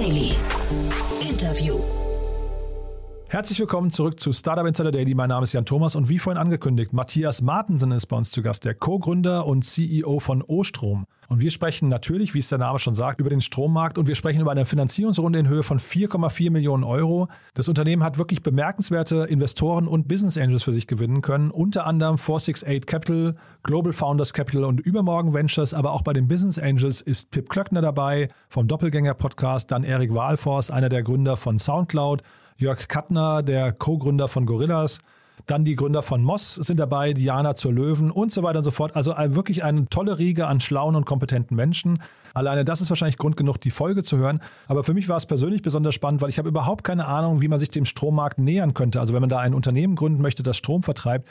Daily. 0.00 0.29
Herzlich 3.32 3.60
willkommen 3.60 3.92
zurück 3.92 4.18
zu 4.18 4.32
Startup 4.32 4.66
Insider 4.66 4.90
Daily. 4.90 5.14
Mein 5.14 5.28
Name 5.28 5.44
ist 5.44 5.52
Jan 5.52 5.64
Thomas 5.64 5.94
und 5.94 6.08
wie 6.08 6.18
vorhin 6.18 6.42
angekündigt, 6.42 6.92
Matthias 6.92 7.42
Martensen 7.42 7.92
ist 7.92 8.06
bei 8.06 8.16
uns 8.16 8.32
zu 8.32 8.42
Gast, 8.42 8.64
der 8.64 8.74
Co-Gründer 8.74 9.46
und 9.46 9.64
CEO 9.64 10.18
von 10.18 10.42
Ostrom. 10.42 11.06
Und 11.28 11.40
wir 11.40 11.52
sprechen 11.52 11.88
natürlich, 11.88 12.34
wie 12.34 12.40
es 12.40 12.48
der 12.48 12.58
Name 12.58 12.80
schon 12.80 12.96
sagt, 12.96 13.20
über 13.20 13.30
den 13.30 13.40
Strommarkt 13.40 13.98
und 13.98 14.08
wir 14.08 14.16
sprechen 14.16 14.40
über 14.40 14.50
eine 14.50 14.64
Finanzierungsrunde 14.64 15.38
in 15.38 15.46
Höhe 15.46 15.62
von 15.62 15.78
4,4 15.78 16.50
Millionen 16.50 16.82
Euro. 16.82 17.28
Das 17.54 17.68
Unternehmen 17.68 18.02
hat 18.02 18.18
wirklich 18.18 18.42
bemerkenswerte 18.42 19.26
Investoren 19.30 19.86
und 19.86 20.08
Business 20.08 20.36
Angels 20.36 20.64
für 20.64 20.72
sich 20.72 20.88
gewinnen 20.88 21.20
können, 21.22 21.52
unter 21.52 21.86
anderem 21.86 22.18
468 22.18 22.84
Capital, 22.84 23.34
Global 23.62 23.92
Founders 23.92 24.32
Capital 24.32 24.64
und 24.64 24.80
Übermorgen 24.80 25.34
Ventures, 25.34 25.72
aber 25.72 25.92
auch 25.92 26.02
bei 26.02 26.14
den 26.14 26.26
Business 26.26 26.58
Angels 26.58 27.00
ist 27.00 27.30
Pip 27.30 27.48
Klöckner 27.48 27.80
dabei 27.80 28.26
vom 28.48 28.66
Doppelgänger 28.66 29.14
Podcast, 29.14 29.70
dann 29.70 29.84
Erik 29.84 30.12
Walfors, 30.12 30.72
einer 30.72 30.88
der 30.88 31.04
Gründer 31.04 31.36
von 31.36 31.60
Soundcloud 31.60 32.24
Jörg 32.60 32.88
Kattner, 32.88 33.42
der 33.42 33.72
Co-Gründer 33.72 34.28
von 34.28 34.44
Gorillas. 34.44 34.98
Dann 35.46 35.64
die 35.64 35.76
Gründer 35.76 36.02
von 36.02 36.22
Moss 36.22 36.56
sind 36.56 36.78
dabei, 36.78 37.14
Diana 37.14 37.54
zur 37.54 37.72
Löwen 37.72 38.10
und 38.10 38.30
so 38.30 38.42
weiter 38.42 38.58
und 38.58 38.64
so 38.64 38.70
fort. 38.70 38.94
Also 38.94 39.14
wirklich 39.16 39.64
eine 39.64 39.88
tolle 39.88 40.18
Riege 40.18 40.46
an 40.46 40.60
schlauen 40.60 40.94
und 40.94 41.06
kompetenten 41.06 41.56
Menschen. 41.56 42.02
Alleine 42.34 42.66
das 42.66 42.82
ist 42.82 42.90
wahrscheinlich 42.90 43.16
Grund 43.16 43.38
genug, 43.38 43.58
die 43.62 43.70
Folge 43.70 44.02
zu 44.02 44.18
hören. 44.18 44.40
Aber 44.68 44.84
für 44.84 44.92
mich 44.92 45.08
war 45.08 45.16
es 45.16 45.24
persönlich 45.24 45.62
besonders 45.62 45.94
spannend, 45.94 46.20
weil 46.20 46.28
ich 46.28 46.38
habe 46.38 46.50
überhaupt 46.50 46.84
keine 46.84 47.06
Ahnung, 47.06 47.40
wie 47.40 47.48
man 47.48 47.58
sich 47.58 47.70
dem 47.70 47.86
Strommarkt 47.86 48.38
nähern 48.38 48.74
könnte. 48.74 49.00
Also 49.00 49.14
wenn 49.14 49.22
man 49.22 49.30
da 49.30 49.38
ein 49.38 49.54
Unternehmen 49.54 49.96
gründen 49.96 50.20
möchte, 50.20 50.42
das 50.42 50.58
Strom 50.58 50.82
vertreibt, 50.82 51.26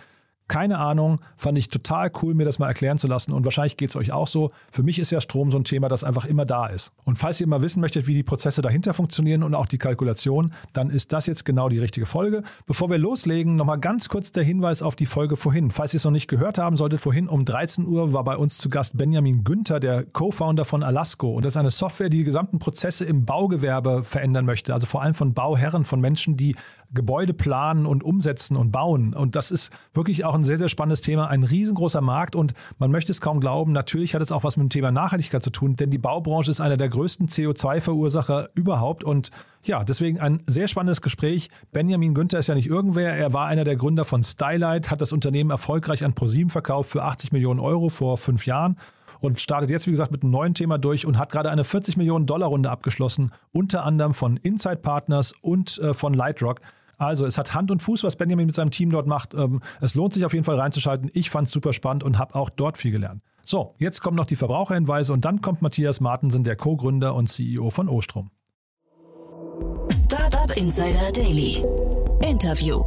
keine 0.49 0.79
Ahnung, 0.79 1.19
fand 1.37 1.57
ich 1.57 1.69
total 1.69 2.11
cool, 2.21 2.33
mir 2.33 2.43
das 2.43 2.59
mal 2.59 2.67
erklären 2.67 2.97
zu 2.97 3.07
lassen. 3.07 3.31
Und 3.31 3.45
wahrscheinlich 3.45 3.77
geht 3.77 3.91
es 3.91 3.95
euch 3.95 4.11
auch 4.11 4.27
so. 4.27 4.51
Für 4.71 4.83
mich 4.83 4.99
ist 4.99 5.11
ja 5.11 5.21
Strom 5.21 5.51
so 5.51 5.57
ein 5.57 5.63
Thema, 5.63 5.87
das 5.87 6.03
einfach 6.03 6.25
immer 6.25 6.43
da 6.43 6.65
ist. 6.65 6.91
Und 7.05 7.17
falls 7.17 7.39
ihr 7.39 7.47
mal 7.47 7.61
wissen 7.61 7.79
möchtet, 7.79 8.07
wie 8.07 8.13
die 8.13 8.23
Prozesse 8.23 8.61
dahinter 8.61 8.93
funktionieren 8.93 9.43
und 9.43 9.55
auch 9.55 9.67
die 9.67 9.77
Kalkulation, 9.77 10.51
dann 10.73 10.89
ist 10.89 11.13
das 11.13 11.27
jetzt 11.27 11.45
genau 11.45 11.69
die 11.69 11.79
richtige 11.79 12.05
Folge. 12.05 12.43
Bevor 12.65 12.89
wir 12.89 12.97
loslegen, 12.97 13.55
nochmal 13.55 13.79
ganz 13.79 14.09
kurz 14.09 14.31
der 14.31 14.43
Hinweis 14.43 14.81
auf 14.81 14.95
die 14.95 15.05
Folge 15.05 15.37
vorhin. 15.37 15.71
Falls 15.71 15.93
ihr 15.93 15.97
es 15.97 16.03
noch 16.03 16.11
nicht 16.11 16.27
gehört 16.27 16.57
haben 16.57 16.75
solltet, 16.75 16.99
vorhin 16.99 17.29
um 17.29 17.45
13 17.45 17.85
Uhr 17.85 18.11
war 18.11 18.23
bei 18.23 18.35
uns 18.35 18.57
zu 18.57 18.69
Gast 18.69 18.97
Benjamin 18.97 19.43
Günther, 19.43 19.79
der 19.79 20.03
Co-Founder 20.03 20.65
von 20.65 20.83
Alasco. 20.83 21.31
Und 21.31 21.45
das 21.45 21.53
ist 21.53 21.57
eine 21.57 21.71
Software, 21.71 22.09
die 22.09 22.19
die 22.19 22.23
gesamten 22.23 22.59
Prozesse 22.59 23.05
im 23.05 23.23
Baugewerbe 23.23 24.03
verändern 24.03 24.45
möchte. 24.45 24.73
Also 24.73 24.87
vor 24.87 25.03
allem 25.03 25.13
von 25.13 25.33
Bauherren, 25.33 25.85
von 25.85 26.01
Menschen, 26.01 26.35
die 26.35 26.55
Gebäude 26.91 27.33
planen 27.33 27.85
und 27.85 28.03
umsetzen 28.03 28.57
und 28.57 28.71
bauen. 28.71 29.13
Und 29.13 29.35
das 29.35 29.51
ist 29.51 29.71
wirklich 29.93 30.25
auch 30.25 30.33
ein 30.33 30.43
sehr, 30.43 30.57
sehr 30.57 30.69
spannendes 30.69 31.01
Thema, 31.01 31.27
ein 31.27 31.43
riesengroßer 31.43 32.01
Markt 32.01 32.35
und 32.35 32.53
man 32.77 32.91
möchte 32.91 33.11
es 33.11 33.21
kaum 33.21 33.39
glauben, 33.39 33.71
natürlich 33.71 34.15
hat 34.15 34.21
es 34.21 34.31
auch 34.31 34.43
was 34.43 34.57
mit 34.57 34.65
dem 34.65 34.69
Thema 34.69 34.91
Nachhaltigkeit 34.91 35.43
zu 35.43 35.51
tun, 35.51 35.75
denn 35.75 35.89
die 35.89 35.97
Baubranche 35.97 36.51
ist 36.51 36.61
einer 36.61 36.77
der 36.77 36.89
größten 36.89 37.27
CO2-Verursacher 37.27 38.49
überhaupt 38.55 39.03
und 39.03 39.31
ja, 39.63 39.83
deswegen 39.83 40.19
ein 40.19 40.41
sehr 40.47 40.67
spannendes 40.67 41.01
Gespräch. 41.01 41.49
Benjamin 41.71 42.13
Günther 42.13 42.39
ist 42.39 42.47
ja 42.47 42.55
nicht 42.55 42.67
irgendwer. 42.67 43.13
Er 43.13 43.33
war 43.33 43.47
einer 43.47 43.65
der 43.65 43.75
Gründer 43.75 44.05
von 44.05 44.23
Stylight, 44.23 44.89
hat 44.89 45.01
das 45.01 45.11
Unternehmen 45.11 45.51
erfolgreich 45.51 46.05
an 46.05 46.13
ProSieben 46.13 46.49
verkauft 46.49 46.89
für 46.89 47.03
80 47.03 47.33
Millionen 47.33 47.59
Euro 47.59 47.89
vor 47.89 48.17
fünf 48.17 48.45
Jahren 48.45 48.77
und 49.19 49.39
startet 49.39 49.69
jetzt, 49.69 49.87
wie 49.87 49.91
gesagt, 49.91 50.11
mit 50.11 50.23
einem 50.23 50.31
neuen 50.31 50.53
Thema 50.53 50.77
durch 50.77 51.05
und 51.05 51.17
hat 51.17 51.31
gerade 51.31 51.51
eine 51.51 51.63
40 51.63 51.97
Millionen 51.97 52.25
Dollar 52.25 52.47
Runde 52.47 52.69
abgeschlossen, 52.69 53.31
unter 53.51 53.83
anderem 53.83 54.13
von 54.13 54.37
Inside 54.37 54.77
Partners 54.77 55.33
und 55.41 55.77
äh, 55.79 55.93
von 55.93 56.13
Lightrock. 56.13 56.61
Also 56.99 57.25
es 57.25 57.37
hat 57.37 57.53
Hand 57.53 57.71
und 57.71 57.81
Fuß, 57.81 58.03
was 58.03 58.17
Benjamin 58.17 58.45
mit 58.45 58.55
seinem 58.55 58.71
Team 58.71 58.91
dort 58.91 59.07
macht. 59.07 59.33
Ähm, 59.33 59.61
es 59.81 59.95
lohnt 59.95 60.13
sich 60.13 60.25
auf 60.25 60.33
jeden 60.33 60.43
Fall 60.43 60.59
reinzuschalten. 60.59 61.09
Ich 61.13 61.29
fand 61.29 61.47
es 61.47 61.53
super 61.53 61.73
spannend 61.73 62.03
und 62.03 62.19
habe 62.19 62.35
auch 62.35 62.49
dort 62.49 62.77
viel 62.77 62.91
gelernt. 62.91 63.23
So, 63.43 63.73
jetzt 63.79 64.01
kommen 64.01 64.17
noch 64.17 64.25
die 64.25 64.35
Verbraucherhinweise 64.35 65.13
und 65.13 65.25
dann 65.25 65.41
kommt 65.41 65.61
Matthias 65.61 66.01
Martensen, 66.01 66.43
der 66.43 66.55
Co-Gründer 66.55 67.15
und 67.15 67.27
CEO 67.27 67.69
von 67.71 67.87
Ostrom. 67.87 68.29
Startup 69.89 70.55
Insider 70.55 71.11
Daily. 71.11 71.63
Interview. 72.21 72.83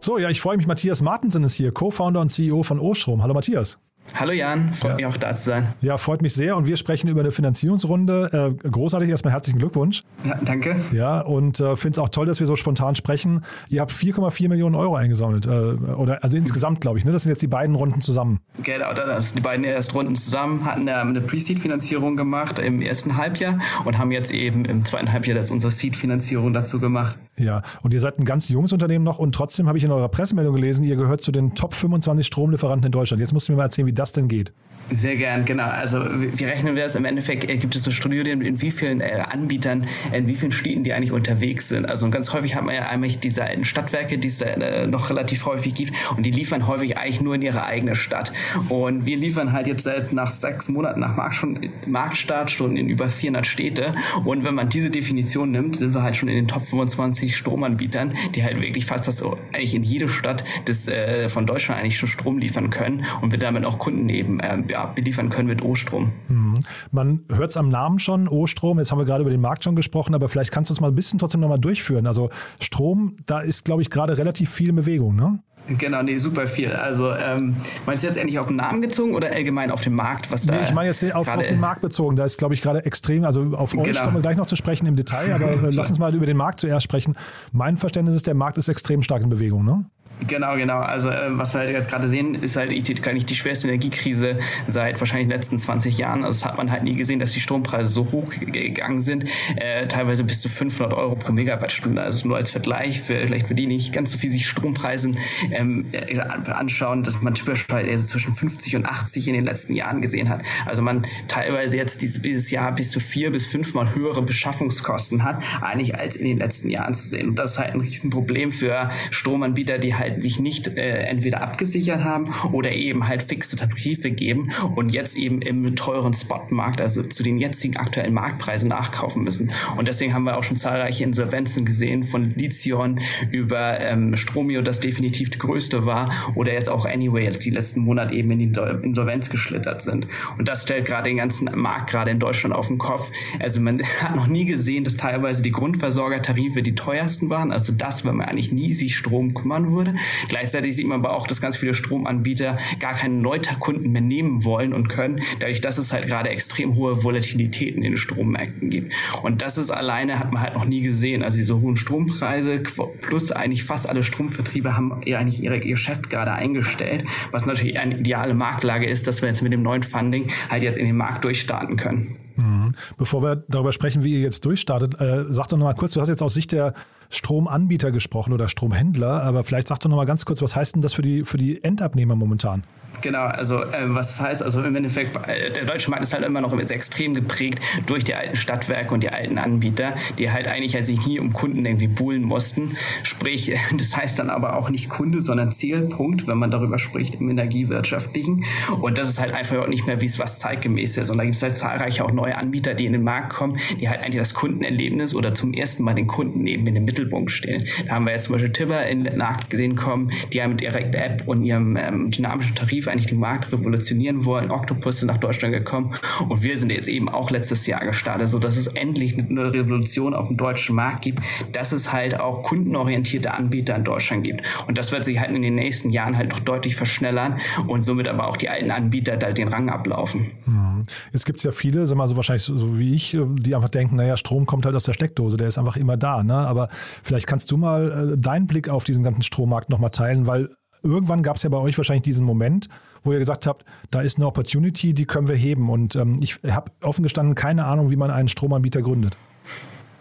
So, 0.00 0.18
ja, 0.18 0.28
ich 0.28 0.40
freue 0.40 0.58
mich. 0.58 0.66
Matthias 0.66 1.00
Martensen 1.00 1.44
ist 1.44 1.54
hier, 1.54 1.72
Co-Founder 1.72 2.20
und 2.20 2.28
CEO 2.28 2.62
von 2.62 2.78
Ostrom. 2.78 3.22
Hallo 3.22 3.34
Matthias. 3.34 3.80
Hallo 4.14 4.32
Jan, 4.32 4.72
freut 4.72 4.90
ja. 4.90 4.96
mich 4.96 5.06
auch 5.06 5.16
da 5.16 5.34
zu 5.34 5.44
sein. 5.44 5.68
Ja, 5.80 5.96
freut 5.96 6.20
mich 6.20 6.34
sehr 6.34 6.56
und 6.56 6.66
wir 6.66 6.76
sprechen 6.76 7.08
über 7.08 7.20
eine 7.20 7.30
Finanzierungsrunde. 7.30 8.56
Äh, 8.62 8.68
großartig, 8.68 9.08
erstmal 9.08 9.32
herzlichen 9.32 9.58
Glückwunsch. 9.58 10.04
Ja, 10.24 10.38
danke. 10.44 10.76
Ja, 10.92 11.20
und 11.20 11.60
äh, 11.60 11.76
finde 11.76 11.92
es 11.92 11.98
auch 11.98 12.10
toll, 12.10 12.26
dass 12.26 12.38
wir 12.38 12.46
so 12.46 12.56
spontan 12.56 12.94
sprechen. 12.94 13.42
Ihr 13.68 13.80
habt 13.80 13.90
4,4 13.90 14.48
Millionen 14.48 14.74
Euro 14.74 14.96
eingesammelt, 14.96 15.46
äh, 15.46 15.50
oder 15.50 16.22
also 16.22 16.36
insgesamt 16.36 16.80
glaube 16.80 16.98
ich, 16.98 17.04
ne? 17.04 17.12
Das 17.12 17.22
sind 17.22 17.30
jetzt 17.30 17.42
die 17.42 17.46
beiden 17.46 17.74
Runden 17.74 18.00
zusammen. 18.00 18.40
Genau, 18.62 18.92
das 18.92 19.28
sind 19.28 19.38
die 19.38 19.42
beiden 19.42 19.64
ersten 19.64 19.96
Runden 19.96 20.14
zusammen, 20.14 20.64
hatten 20.66 20.88
äh, 20.88 20.92
eine 20.92 21.20
Pre-Seed-Finanzierung 21.20 22.16
gemacht 22.16 22.58
im 22.58 22.82
ersten 22.82 23.16
Halbjahr 23.16 23.58
und 23.84 23.98
haben 23.98 24.12
jetzt 24.12 24.30
eben 24.30 24.66
im 24.66 24.84
zweiten 24.84 25.10
Halbjahr 25.10 25.36
das 25.36 25.50
unsere 25.50 25.70
Seed-Finanzierung 25.70 26.52
dazu 26.52 26.78
gemacht. 26.80 27.18
Ja, 27.38 27.62
und 27.82 27.94
ihr 27.94 28.00
seid 28.00 28.18
ein 28.18 28.24
ganz 28.24 28.48
junges 28.50 28.72
Unternehmen 28.72 29.04
noch 29.04 29.18
und 29.18 29.34
trotzdem 29.34 29.66
habe 29.68 29.78
ich 29.78 29.84
in 29.84 29.90
eurer 29.90 30.08
Pressemeldung 30.08 30.54
gelesen, 30.54 30.84
ihr 30.84 30.96
gehört 30.96 31.22
zu 31.22 31.32
den 31.32 31.54
Top 31.54 31.74
25 31.74 32.26
Stromlieferanten 32.26 32.86
in 32.86 32.92
Deutschland. 32.92 33.20
Jetzt 33.20 33.32
musst 33.32 33.48
du 33.48 33.52
mir 33.52 33.56
mal 33.56 33.64
erzählen, 33.64 33.86
wie 33.86 33.91
das 33.92 34.12
denn 34.12 34.28
geht. 34.28 34.52
Sehr 34.90 35.16
gern, 35.16 35.44
genau. 35.44 35.64
Also 35.64 36.00
wie 36.00 36.44
rechnen 36.44 36.74
wir 36.74 36.82
das? 36.82 36.94
Im 36.96 37.04
Endeffekt 37.04 37.48
äh, 37.48 37.56
gibt 37.56 37.74
es 37.74 37.84
so 37.84 37.90
Studien, 37.90 38.42
in 38.42 38.60
wie 38.60 38.70
vielen 38.70 39.00
äh, 39.00 39.22
Anbietern, 39.30 39.86
in 40.12 40.26
wie 40.26 40.36
vielen 40.36 40.52
Städten 40.52 40.84
die 40.84 40.92
eigentlich 40.92 41.12
unterwegs 41.12 41.68
sind. 41.68 41.86
Also 41.86 42.10
ganz 42.10 42.32
häufig 42.32 42.54
hat 42.54 42.64
man 42.64 42.74
ja 42.74 42.88
einmal 42.88 43.08
diese 43.08 43.44
alten 43.44 43.64
Stadtwerke, 43.64 44.18
die 44.18 44.28
es 44.28 44.42
äh, 44.42 44.86
noch 44.86 45.08
relativ 45.08 45.46
häufig 45.46 45.74
gibt 45.74 45.92
und 46.16 46.26
die 46.26 46.30
liefern 46.30 46.66
häufig 46.66 46.98
eigentlich 46.98 47.22
nur 47.22 47.34
in 47.34 47.42
ihre 47.42 47.64
eigene 47.64 47.94
Stadt. 47.94 48.32
Und 48.68 49.06
wir 49.06 49.16
liefern 49.16 49.52
halt 49.52 49.66
jetzt 49.66 49.84
seit 49.84 50.12
nach 50.12 50.30
sechs 50.30 50.68
Monaten 50.68 51.00
nach 51.00 51.16
Markt 51.16 51.36
schon, 51.36 51.70
Marktstart 51.86 52.50
schon 52.50 52.76
in 52.76 52.88
über 52.88 53.08
400 53.08 53.46
Städte. 53.46 53.92
Und 54.24 54.44
wenn 54.44 54.54
man 54.54 54.68
diese 54.68 54.90
Definition 54.90 55.52
nimmt, 55.52 55.76
sind 55.76 55.94
wir 55.94 56.02
halt 56.02 56.16
schon 56.16 56.28
in 56.28 56.36
den 56.36 56.48
Top 56.48 56.66
25 56.66 57.34
Stromanbietern, 57.34 58.14
die 58.34 58.44
halt 58.44 58.60
wirklich 58.60 58.84
fast 58.84 59.08
das 59.08 59.22
eigentlich 59.22 59.74
in 59.74 59.84
jede 59.84 60.10
Stadt 60.10 60.44
des, 60.68 60.86
äh, 60.88 61.30
von 61.30 61.46
Deutschland 61.46 61.80
eigentlich 61.80 61.98
schon 61.98 62.08
Strom 62.08 62.38
liefern 62.38 62.68
können 62.68 63.06
und 63.22 63.32
wir 63.32 63.38
damit 63.38 63.64
auch 63.64 63.78
Kunden 63.82 64.08
eben 64.10 64.38
äh, 64.38 64.62
ja, 64.68 64.86
beliefern 64.86 65.28
können 65.28 65.48
mit 65.48 65.60
O-Strom. 65.60 66.12
Mhm. 66.28 66.54
Man 66.92 67.24
hört 67.32 67.50
es 67.50 67.56
am 67.56 67.68
Namen 67.68 67.98
schon, 67.98 68.28
O-Strom. 68.28 68.78
Jetzt 68.78 68.92
haben 68.92 68.98
wir 68.98 69.04
gerade 69.04 69.22
über 69.22 69.30
den 69.30 69.40
Markt 69.40 69.64
schon 69.64 69.74
gesprochen, 69.74 70.14
aber 70.14 70.28
vielleicht 70.28 70.52
kannst 70.52 70.70
du 70.70 70.72
uns 70.72 70.80
mal 70.80 70.86
ein 70.86 70.94
bisschen 70.94 71.18
trotzdem 71.18 71.40
nochmal 71.40 71.58
durchführen. 71.58 72.06
Also 72.06 72.30
Strom, 72.60 73.16
da 73.26 73.40
ist, 73.40 73.64
glaube 73.64 73.82
ich, 73.82 73.90
gerade 73.90 74.16
relativ 74.16 74.50
viel 74.50 74.68
in 74.68 74.76
Bewegung, 74.76 75.16
ne? 75.16 75.40
Genau, 75.66 76.02
nee, 76.02 76.16
super 76.18 76.46
viel. 76.46 76.72
Also 76.72 77.12
ähm, 77.12 77.56
meinst 77.86 78.04
du 78.04 78.08
jetzt 78.08 78.16
endlich 78.16 78.38
auf 78.38 78.46
den 78.46 78.56
Namen 78.56 78.82
gezogen 78.82 79.14
oder 79.14 79.30
allgemein 79.32 79.72
auf 79.72 79.80
den 79.80 79.94
Markt, 79.94 80.30
was 80.30 80.46
da? 80.46 80.54
Nee, 80.54 80.62
ich 80.62 80.72
meine 80.72 80.88
jetzt 80.88 81.04
auf, 81.12 81.26
auf 81.26 81.46
den 81.46 81.60
Markt 81.60 81.80
bezogen. 81.80 82.14
Da 82.14 82.24
ist, 82.24 82.38
glaube 82.38 82.54
ich, 82.54 82.62
gerade 82.62 82.84
extrem, 82.84 83.24
also 83.24 83.42
auf 83.56 83.76
euch 83.76 83.84
genau. 83.84 84.04
kommen 84.04 84.16
wir 84.16 84.22
gleich 84.22 84.36
noch 84.36 84.46
zu 84.46 84.56
sprechen 84.56 84.86
im 84.86 84.94
Detail, 84.94 85.34
aber 85.34 85.50
äh, 85.50 85.70
lass 85.70 85.90
uns 85.90 85.98
mal 85.98 86.14
über 86.14 86.26
den 86.26 86.36
Markt 86.36 86.60
zuerst 86.60 86.84
sprechen. 86.84 87.16
Mein 87.52 87.76
Verständnis 87.76 88.14
ist, 88.14 88.28
der 88.28 88.34
Markt 88.34 88.58
ist 88.58 88.68
extrem 88.68 89.02
stark 89.02 89.22
in 89.22 89.28
Bewegung, 89.28 89.64
ne? 89.64 89.84
Genau, 90.26 90.56
genau. 90.56 90.78
Also 90.78 91.10
äh, 91.10 91.36
was 91.38 91.54
wir 91.54 91.60
halt 91.60 91.70
jetzt 91.70 91.90
gerade 91.90 92.06
sehen, 92.08 92.34
ist 92.34 92.56
halt 92.56 92.70
nicht 92.70 93.30
die 93.30 93.34
schwerste 93.34 93.68
Energiekrise 93.68 94.38
seit 94.66 95.00
wahrscheinlich 95.00 95.28
den 95.28 95.36
letzten 95.36 95.58
20 95.58 95.98
Jahren. 95.98 96.24
Also 96.24 96.40
das 96.40 96.48
hat 96.48 96.58
man 96.58 96.70
halt 96.70 96.84
nie 96.84 96.94
gesehen, 96.94 97.18
dass 97.18 97.32
die 97.32 97.40
Strompreise 97.40 97.90
so 97.90 98.12
hoch 98.12 98.30
gegangen 98.40 99.00
sind, 99.00 99.24
äh, 99.56 99.86
teilweise 99.88 100.24
bis 100.24 100.40
zu 100.40 100.48
500 100.48 100.96
Euro 100.96 101.16
pro 101.16 101.32
Megawattstunde. 101.32 102.00
Also 102.00 102.28
nur 102.28 102.36
als 102.36 102.50
Vergleich, 102.50 103.00
für, 103.00 103.26
vielleicht 103.26 103.48
für 103.48 103.54
die 103.54 103.66
nicht 103.66 103.92
ganz 103.92 104.12
so 104.12 104.18
viel 104.18 104.30
sich 104.30 104.48
Strompreisen 104.48 105.18
ähm, 105.50 105.86
äh, 105.92 106.18
anschauen, 106.18 107.02
dass 107.02 107.20
man 107.22 107.34
typisch 107.34 107.66
halt 107.70 107.88
also 107.88 108.06
zwischen 108.06 108.34
50 108.34 108.76
und 108.76 108.86
80 108.86 109.28
in 109.28 109.34
den 109.34 109.44
letzten 109.44 109.74
Jahren 109.74 110.02
gesehen 110.02 110.28
hat. 110.28 110.42
Also 110.66 110.82
man 110.82 111.06
teilweise 111.28 111.76
jetzt 111.76 112.02
dieses, 112.02 112.22
dieses 112.22 112.50
Jahr 112.50 112.72
bis 112.72 112.90
zu 112.90 113.00
vier 113.00 113.30
bis 113.30 113.46
fünfmal 113.46 113.94
höhere 113.94 114.22
Beschaffungskosten 114.22 115.24
hat, 115.24 115.42
eigentlich 115.60 115.94
als 115.94 116.16
in 116.16 116.26
den 116.26 116.38
letzten 116.38 116.68
Jahren 116.70 116.94
zu 116.94 117.08
sehen. 117.08 117.30
Und 117.30 117.36
das 117.36 117.52
ist 117.52 117.58
halt 117.58 117.74
ein 117.74 117.80
Riesenproblem 117.80 118.52
für 118.52 118.90
Stromanbieter, 119.10 119.78
die 119.78 119.94
halt 119.94 120.11
sich 120.20 120.38
nicht 120.38 120.76
äh, 120.76 121.04
entweder 121.04 121.42
abgesichert 121.42 122.02
haben 122.04 122.32
oder 122.52 122.72
eben 122.72 123.08
halt 123.08 123.22
fixe 123.22 123.56
Tarife 123.56 124.10
geben 124.10 124.50
und 124.74 124.92
jetzt 124.92 125.16
eben 125.16 125.42
im 125.42 125.74
teuren 125.76 126.14
Spotmarkt, 126.14 126.80
also 126.80 127.02
zu 127.02 127.22
den 127.22 127.38
jetzigen 127.38 127.76
aktuellen 127.76 128.14
Marktpreisen 128.14 128.68
nachkaufen 128.68 129.22
müssen. 129.22 129.52
Und 129.76 129.88
deswegen 129.88 130.14
haben 130.14 130.24
wir 130.24 130.36
auch 130.36 130.44
schon 130.44 130.56
zahlreiche 130.56 131.04
Insolvenzen 131.04 131.64
gesehen 131.64 132.04
von 132.04 132.34
Lithion 132.34 133.00
über 133.30 133.80
ähm, 133.80 134.16
Stromio, 134.16 134.62
das 134.62 134.80
definitiv 134.80 135.30
die 135.30 135.38
größte 135.38 135.86
war, 135.86 136.10
oder 136.34 136.52
jetzt 136.52 136.68
auch 136.68 136.84
Anyway, 136.84 137.30
die 137.30 137.50
letzten 137.50 137.80
Monate 137.80 138.14
eben 138.14 138.30
in 138.32 138.52
die 138.52 138.60
Insolvenz 138.82 139.30
geschlittert 139.30 139.82
sind. 139.82 140.06
Und 140.38 140.48
das 140.48 140.62
stellt 140.62 140.86
gerade 140.86 141.08
den 141.08 141.16
ganzen 141.16 141.50
Markt 141.54 141.90
gerade 141.90 142.10
in 142.10 142.18
Deutschland 142.18 142.54
auf 142.54 142.68
den 142.68 142.78
Kopf. 142.78 143.10
Also 143.38 143.60
man 143.60 143.82
hat 144.00 144.16
noch 144.16 144.26
nie 144.26 144.44
gesehen, 144.44 144.84
dass 144.84 144.96
teilweise 144.96 145.42
die 145.42 145.52
Grundversorgertarife 145.52 146.62
die 146.62 146.74
teuersten 146.74 147.30
waren, 147.30 147.52
also 147.52 147.72
das, 147.72 148.04
wenn 148.04 148.16
man 148.16 148.28
eigentlich 148.28 148.52
nie 148.52 148.74
sich 148.74 148.96
Strom 148.96 149.34
kümmern 149.34 149.72
würde. 149.72 149.94
Gleichzeitig 150.28 150.76
sieht 150.76 150.86
man 150.86 151.00
aber 151.00 151.16
auch, 151.16 151.26
dass 151.26 151.40
ganz 151.40 151.56
viele 151.56 151.74
Stromanbieter 151.74 152.58
gar 152.80 152.94
keine 152.94 153.14
Neukunden 153.14 153.92
mehr 153.92 154.02
nehmen 154.02 154.44
wollen 154.44 154.72
und 154.72 154.88
können, 154.88 155.20
dadurch, 155.40 155.60
dass 155.60 155.78
es 155.78 155.92
halt 155.92 156.06
gerade 156.06 156.30
extrem 156.30 156.76
hohe 156.76 157.02
Volatilitäten 157.04 157.82
in 157.82 157.92
den 157.92 157.96
Strommärkten 157.96 158.70
gibt. 158.70 158.92
Und 159.22 159.42
das 159.42 159.58
ist 159.58 159.70
alleine, 159.70 160.18
hat 160.18 160.32
man 160.32 160.42
halt 160.42 160.54
noch 160.54 160.64
nie 160.64 160.82
gesehen. 160.82 161.22
Also 161.22 161.38
diese 161.38 161.60
hohen 161.60 161.76
Strompreise 161.76 162.62
plus 163.00 163.32
eigentlich 163.32 163.64
fast 163.64 163.88
alle 163.88 164.02
Stromvertriebe 164.04 164.76
haben 164.76 165.00
ja 165.04 165.18
eigentlich 165.18 165.42
ihr 165.42 165.58
Geschäft 165.60 166.10
gerade 166.10 166.32
eingestellt, 166.32 167.04
was 167.30 167.46
natürlich 167.46 167.78
eine 167.78 167.98
ideale 167.98 168.34
Marktlage 168.34 168.86
ist, 168.86 169.06
dass 169.06 169.22
wir 169.22 169.28
jetzt 169.28 169.42
mit 169.42 169.52
dem 169.52 169.62
neuen 169.62 169.82
Funding 169.82 170.30
halt 170.48 170.62
jetzt 170.62 170.78
in 170.78 170.86
den 170.86 170.96
Markt 170.96 171.24
durchstarten 171.24 171.76
können. 171.76 172.16
Mhm. 172.36 172.72
Bevor 172.96 173.22
wir 173.22 173.36
darüber 173.48 173.72
sprechen, 173.72 174.04
wie 174.04 174.14
ihr 174.14 174.20
jetzt 174.20 174.44
durchstartet, 174.44 175.00
äh, 175.00 175.24
sag 175.28 175.48
doch 175.48 175.58
noch 175.58 175.66
mal 175.66 175.74
kurz, 175.74 175.92
du 175.92 176.00
hast 176.00 176.08
jetzt 176.08 176.22
aus 176.22 176.34
Sicht 176.34 176.52
der 176.52 176.74
Stromanbieter 177.12 177.92
gesprochen 177.92 178.32
oder 178.32 178.48
Stromhändler, 178.48 179.22
aber 179.22 179.44
vielleicht 179.44 179.68
sag 179.68 179.78
doch 179.80 179.90
noch 179.90 179.96
mal 179.96 180.06
ganz 180.06 180.24
kurz, 180.24 180.40
was 180.40 180.56
heißt 180.56 180.74
denn 180.74 180.82
das 180.82 180.94
für 180.94 181.02
die, 181.02 181.24
für 181.24 181.36
die 181.36 181.62
Endabnehmer 181.62 182.16
momentan? 182.16 182.64
Genau, 183.00 183.24
also 183.24 183.62
äh, 183.62 183.86
was 183.86 184.20
heißt, 184.20 184.42
also 184.42 184.62
im 184.62 184.76
Endeffekt, 184.76 185.16
äh, 185.28 185.50
der 185.50 185.64
deutsche 185.64 185.90
Markt 185.90 186.04
ist 186.04 186.14
halt 186.14 186.24
immer 186.24 186.40
noch 186.40 186.56
extrem 186.70 187.14
geprägt 187.14 187.58
durch 187.86 188.04
die 188.04 188.14
alten 188.14 188.36
Stadtwerke 188.36 188.94
und 188.94 189.02
die 189.02 189.08
alten 189.08 189.38
Anbieter, 189.38 189.94
die 190.18 190.30
halt 190.30 190.46
eigentlich 190.46 190.74
halt 190.74 190.86
sich 190.86 191.04
nie 191.06 191.18
um 191.18 191.32
Kunden 191.32 191.66
irgendwie 191.66 191.88
buhlen 191.88 192.22
mussten. 192.22 192.76
Sprich, 193.02 193.52
das 193.76 193.96
heißt 193.96 194.18
dann 194.18 194.30
aber 194.30 194.56
auch 194.56 194.70
nicht 194.70 194.88
Kunde, 194.88 195.20
sondern 195.20 195.52
Zielpunkt, 195.52 196.26
wenn 196.28 196.38
man 196.38 196.50
darüber 196.50 196.78
spricht 196.78 197.16
im 197.16 197.28
Energiewirtschaftlichen. 197.28 198.44
Und 198.80 198.98
das 198.98 199.08
ist 199.08 199.20
halt 199.20 199.32
einfach 199.32 199.56
auch 199.56 199.68
nicht 199.68 199.86
mehr, 199.86 200.00
wie 200.00 200.06
es 200.06 200.18
was 200.18 200.38
zeitgemäß 200.38 200.96
ist. 200.96 201.10
Und 201.10 201.18
da 201.18 201.24
gibt 201.24 201.36
es 201.36 201.42
halt 201.42 201.58
zahlreiche 201.58 202.04
auch 202.04 202.12
neue 202.12 202.36
Anbieter, 202.36 202.74
die 202.74 202.86
in 202.86 202.92
den 202.92 203.02
Markt 203.02 203.32
kommen, 203.32 203.58
die 203.80 203.88
halt 203.88 204.00
eigentlich 204.00 204.20
das 204.20 204.34
Kundenerlebnis 204.34 205.14
oder 205.14 205.34
zum 205.34 205.52
ersten 205.52 205.82
Mal 205.82 205.94
den 205.94 206.06
Kunden 206.06 206.46
eben 206.46 206.66
in 206.68 206.74
den 206.74 206.84
Mittelpunkt 206.84 207.01
stellen. 207.28 207.66
Da 207.86 207.94
haben 207.94 208.06
wir 208.06 208.12
jetzt 208.12 208.24
zum 208.24 208.34
Beispiel 208.34 208.52
Tibber 208.52 208.86
in 208.86 209.04
den 209.04 209.16
Markt 209.18 209.50
gesehen 209.50 209.76
kommen, 209.76 210.10
die 210.32 210.42
haben 210.42 210.50
mit 210.50 210.62
ihrer 210.62 210.80
App 210.80 211.22
und 211.26 211.44
ihrem 211.44 211.76
ähm, 211.76 212.10
dynamischen 212.10 212.54
Tarif 212.54 212.88
eigentlich 212.88 213.06
den 213.06 213.18
Markt 213.18 213.52
revolutionieren 213.52 214.24
wollen. 214.24 214.50
Octopus 214.50 215.00
sind 215.00 215.08
nach 215.08 215.18
Deutschland 215.18 215.54
gekommen 215.54 215.94
und 216.28 216.42
wir 216.42 216.58
sind 216.58 216.70
jetzt 216.70 216.88
eben 216.88 217.08
auch 217.08 217.30
letztes 217.30 217.66
Jahr 217.66 217.80
gestartet, 217.80 218.28
so 218.28 218.38
dass 218.38 218.56
es 218.56 218.66
endlich 218.66 219.18
eine 219.18 219.52
Revolution 219.52 220.14
auf 220.14 220.28
dem 220.28 220.36
deutschen 220.36 220.76
Markt 220.76 221.02
gibt, 221.02 221.20
dass 221.52 221.72
es 221.72 221.92
halt 221.92 222.18
auch 222.18 222.42
kundenorientierte 222.42 223.32
Anbieter 223.32 223.76
in 223.76 223.84
Deutschland 223.84 224.24
gibt. 224.24 224.42
Und 224.66 224.78
das 224.78 224.92
wird 224.92 225.04
sich 225.04 225.20
halt 225.20 225.30
in 225.30 225.42
den 225.42 225.54
nächsten 225.54 225.90
Jahren 225.90 226.16
halt 226.16 226.30
noch 226.30 226.40
deutlich 226.40 226.76
verschnellern 226.76 227.40
und 227.66 227.82
somit 227.84 228.08
aber 228.08 228.28
auch 228.28 228.36
die 228.36 228.48
alten 228.48 228.70
Anbieter 228.70 229.16
da 229.16 229.32
den 229.32 229.48
Rang 229.48 229.68
ablaufen. 229.68 230.30
Hm. 230.44 230.82
Jetzt 231.12 231.26
gibt 231.26 231.38
es 231.38 231.44
ja 231.44 231.52
viele, 231.52 231.88
wir 231.88 231.96
mal 231.96 232.08
so 232.08 232.16
wahrscheinlich 232.16 232.42
so, 232.42 232.56
so, 232.56 232.78
wie 232.78 232.94
ich, 232.94 233.18
die 233.38 233.54
einfach 233.54 233.68
denken, 233.68 233.96
naja, 233.96 234.16
Strom 234.16 234.46
kommt 234.46 234.66
halt 234.66 234.74
aus 234.74 234.84
der 234.84 234.92
Steckdose, 234.92 235.36
der 235.36 235.48
ist 235.48 235.58
einfach 235.58 235.76
immer 235.76 235.96
da. 235.96 236.22
Ne? 236.22 236.34
Aber 236.34 236.68
vielleicht 237.02 237.26
kannst 237.26 237.50
du 237.50 237.56
mal 237.56 238.12
äh, 238.12 238.18
deinen 238.18 238.46
Blick 238.46 238.68
auf 238.68 238.84
diesen 238.84 239.04
ganzen 239.04 239.22
Strommarkt 239.22 239.70
nochmal 239.70 239.90
teilen, 239.90 240.26
weil 240.26 240.50
irgendwann 240.82 241.22
gab 241.22 241.36
es 241.36 241.42
ja 241.42 241.50
bei 241.50 241.58
euch 241.58 241.76
wahrscheinlich 241.78 242.04
diesen 242.04 242.24
Moment, 242.24 242.68
wo 243.04 243.12
ihr 243.12 243.18
gesagt 243.18 243.46
habt, 243.46 243.64
da 243.90 244.00
ist 244.00 244.18
eine 244.18 244.26
Opportunity, 244.26 244.94
die 244.94 245.06
können 245.06 245.28
wir 245.28 245.36
heben. 245.36 245.70
Und 245.70 245.96
ähm, 245.96 246.18
ich 246.20 246.36
habe 246.48 246.70
offen 246.82 247.02
gestanden 247.02 247.34
keine 247.34 247.64
Ahnung, 247.64 247.90
wie 247.90 247.96
man 247.96 248.10
einen 248.10 248.28
Stromanbieter 248.28 248.82
gründet. 248.82 249.16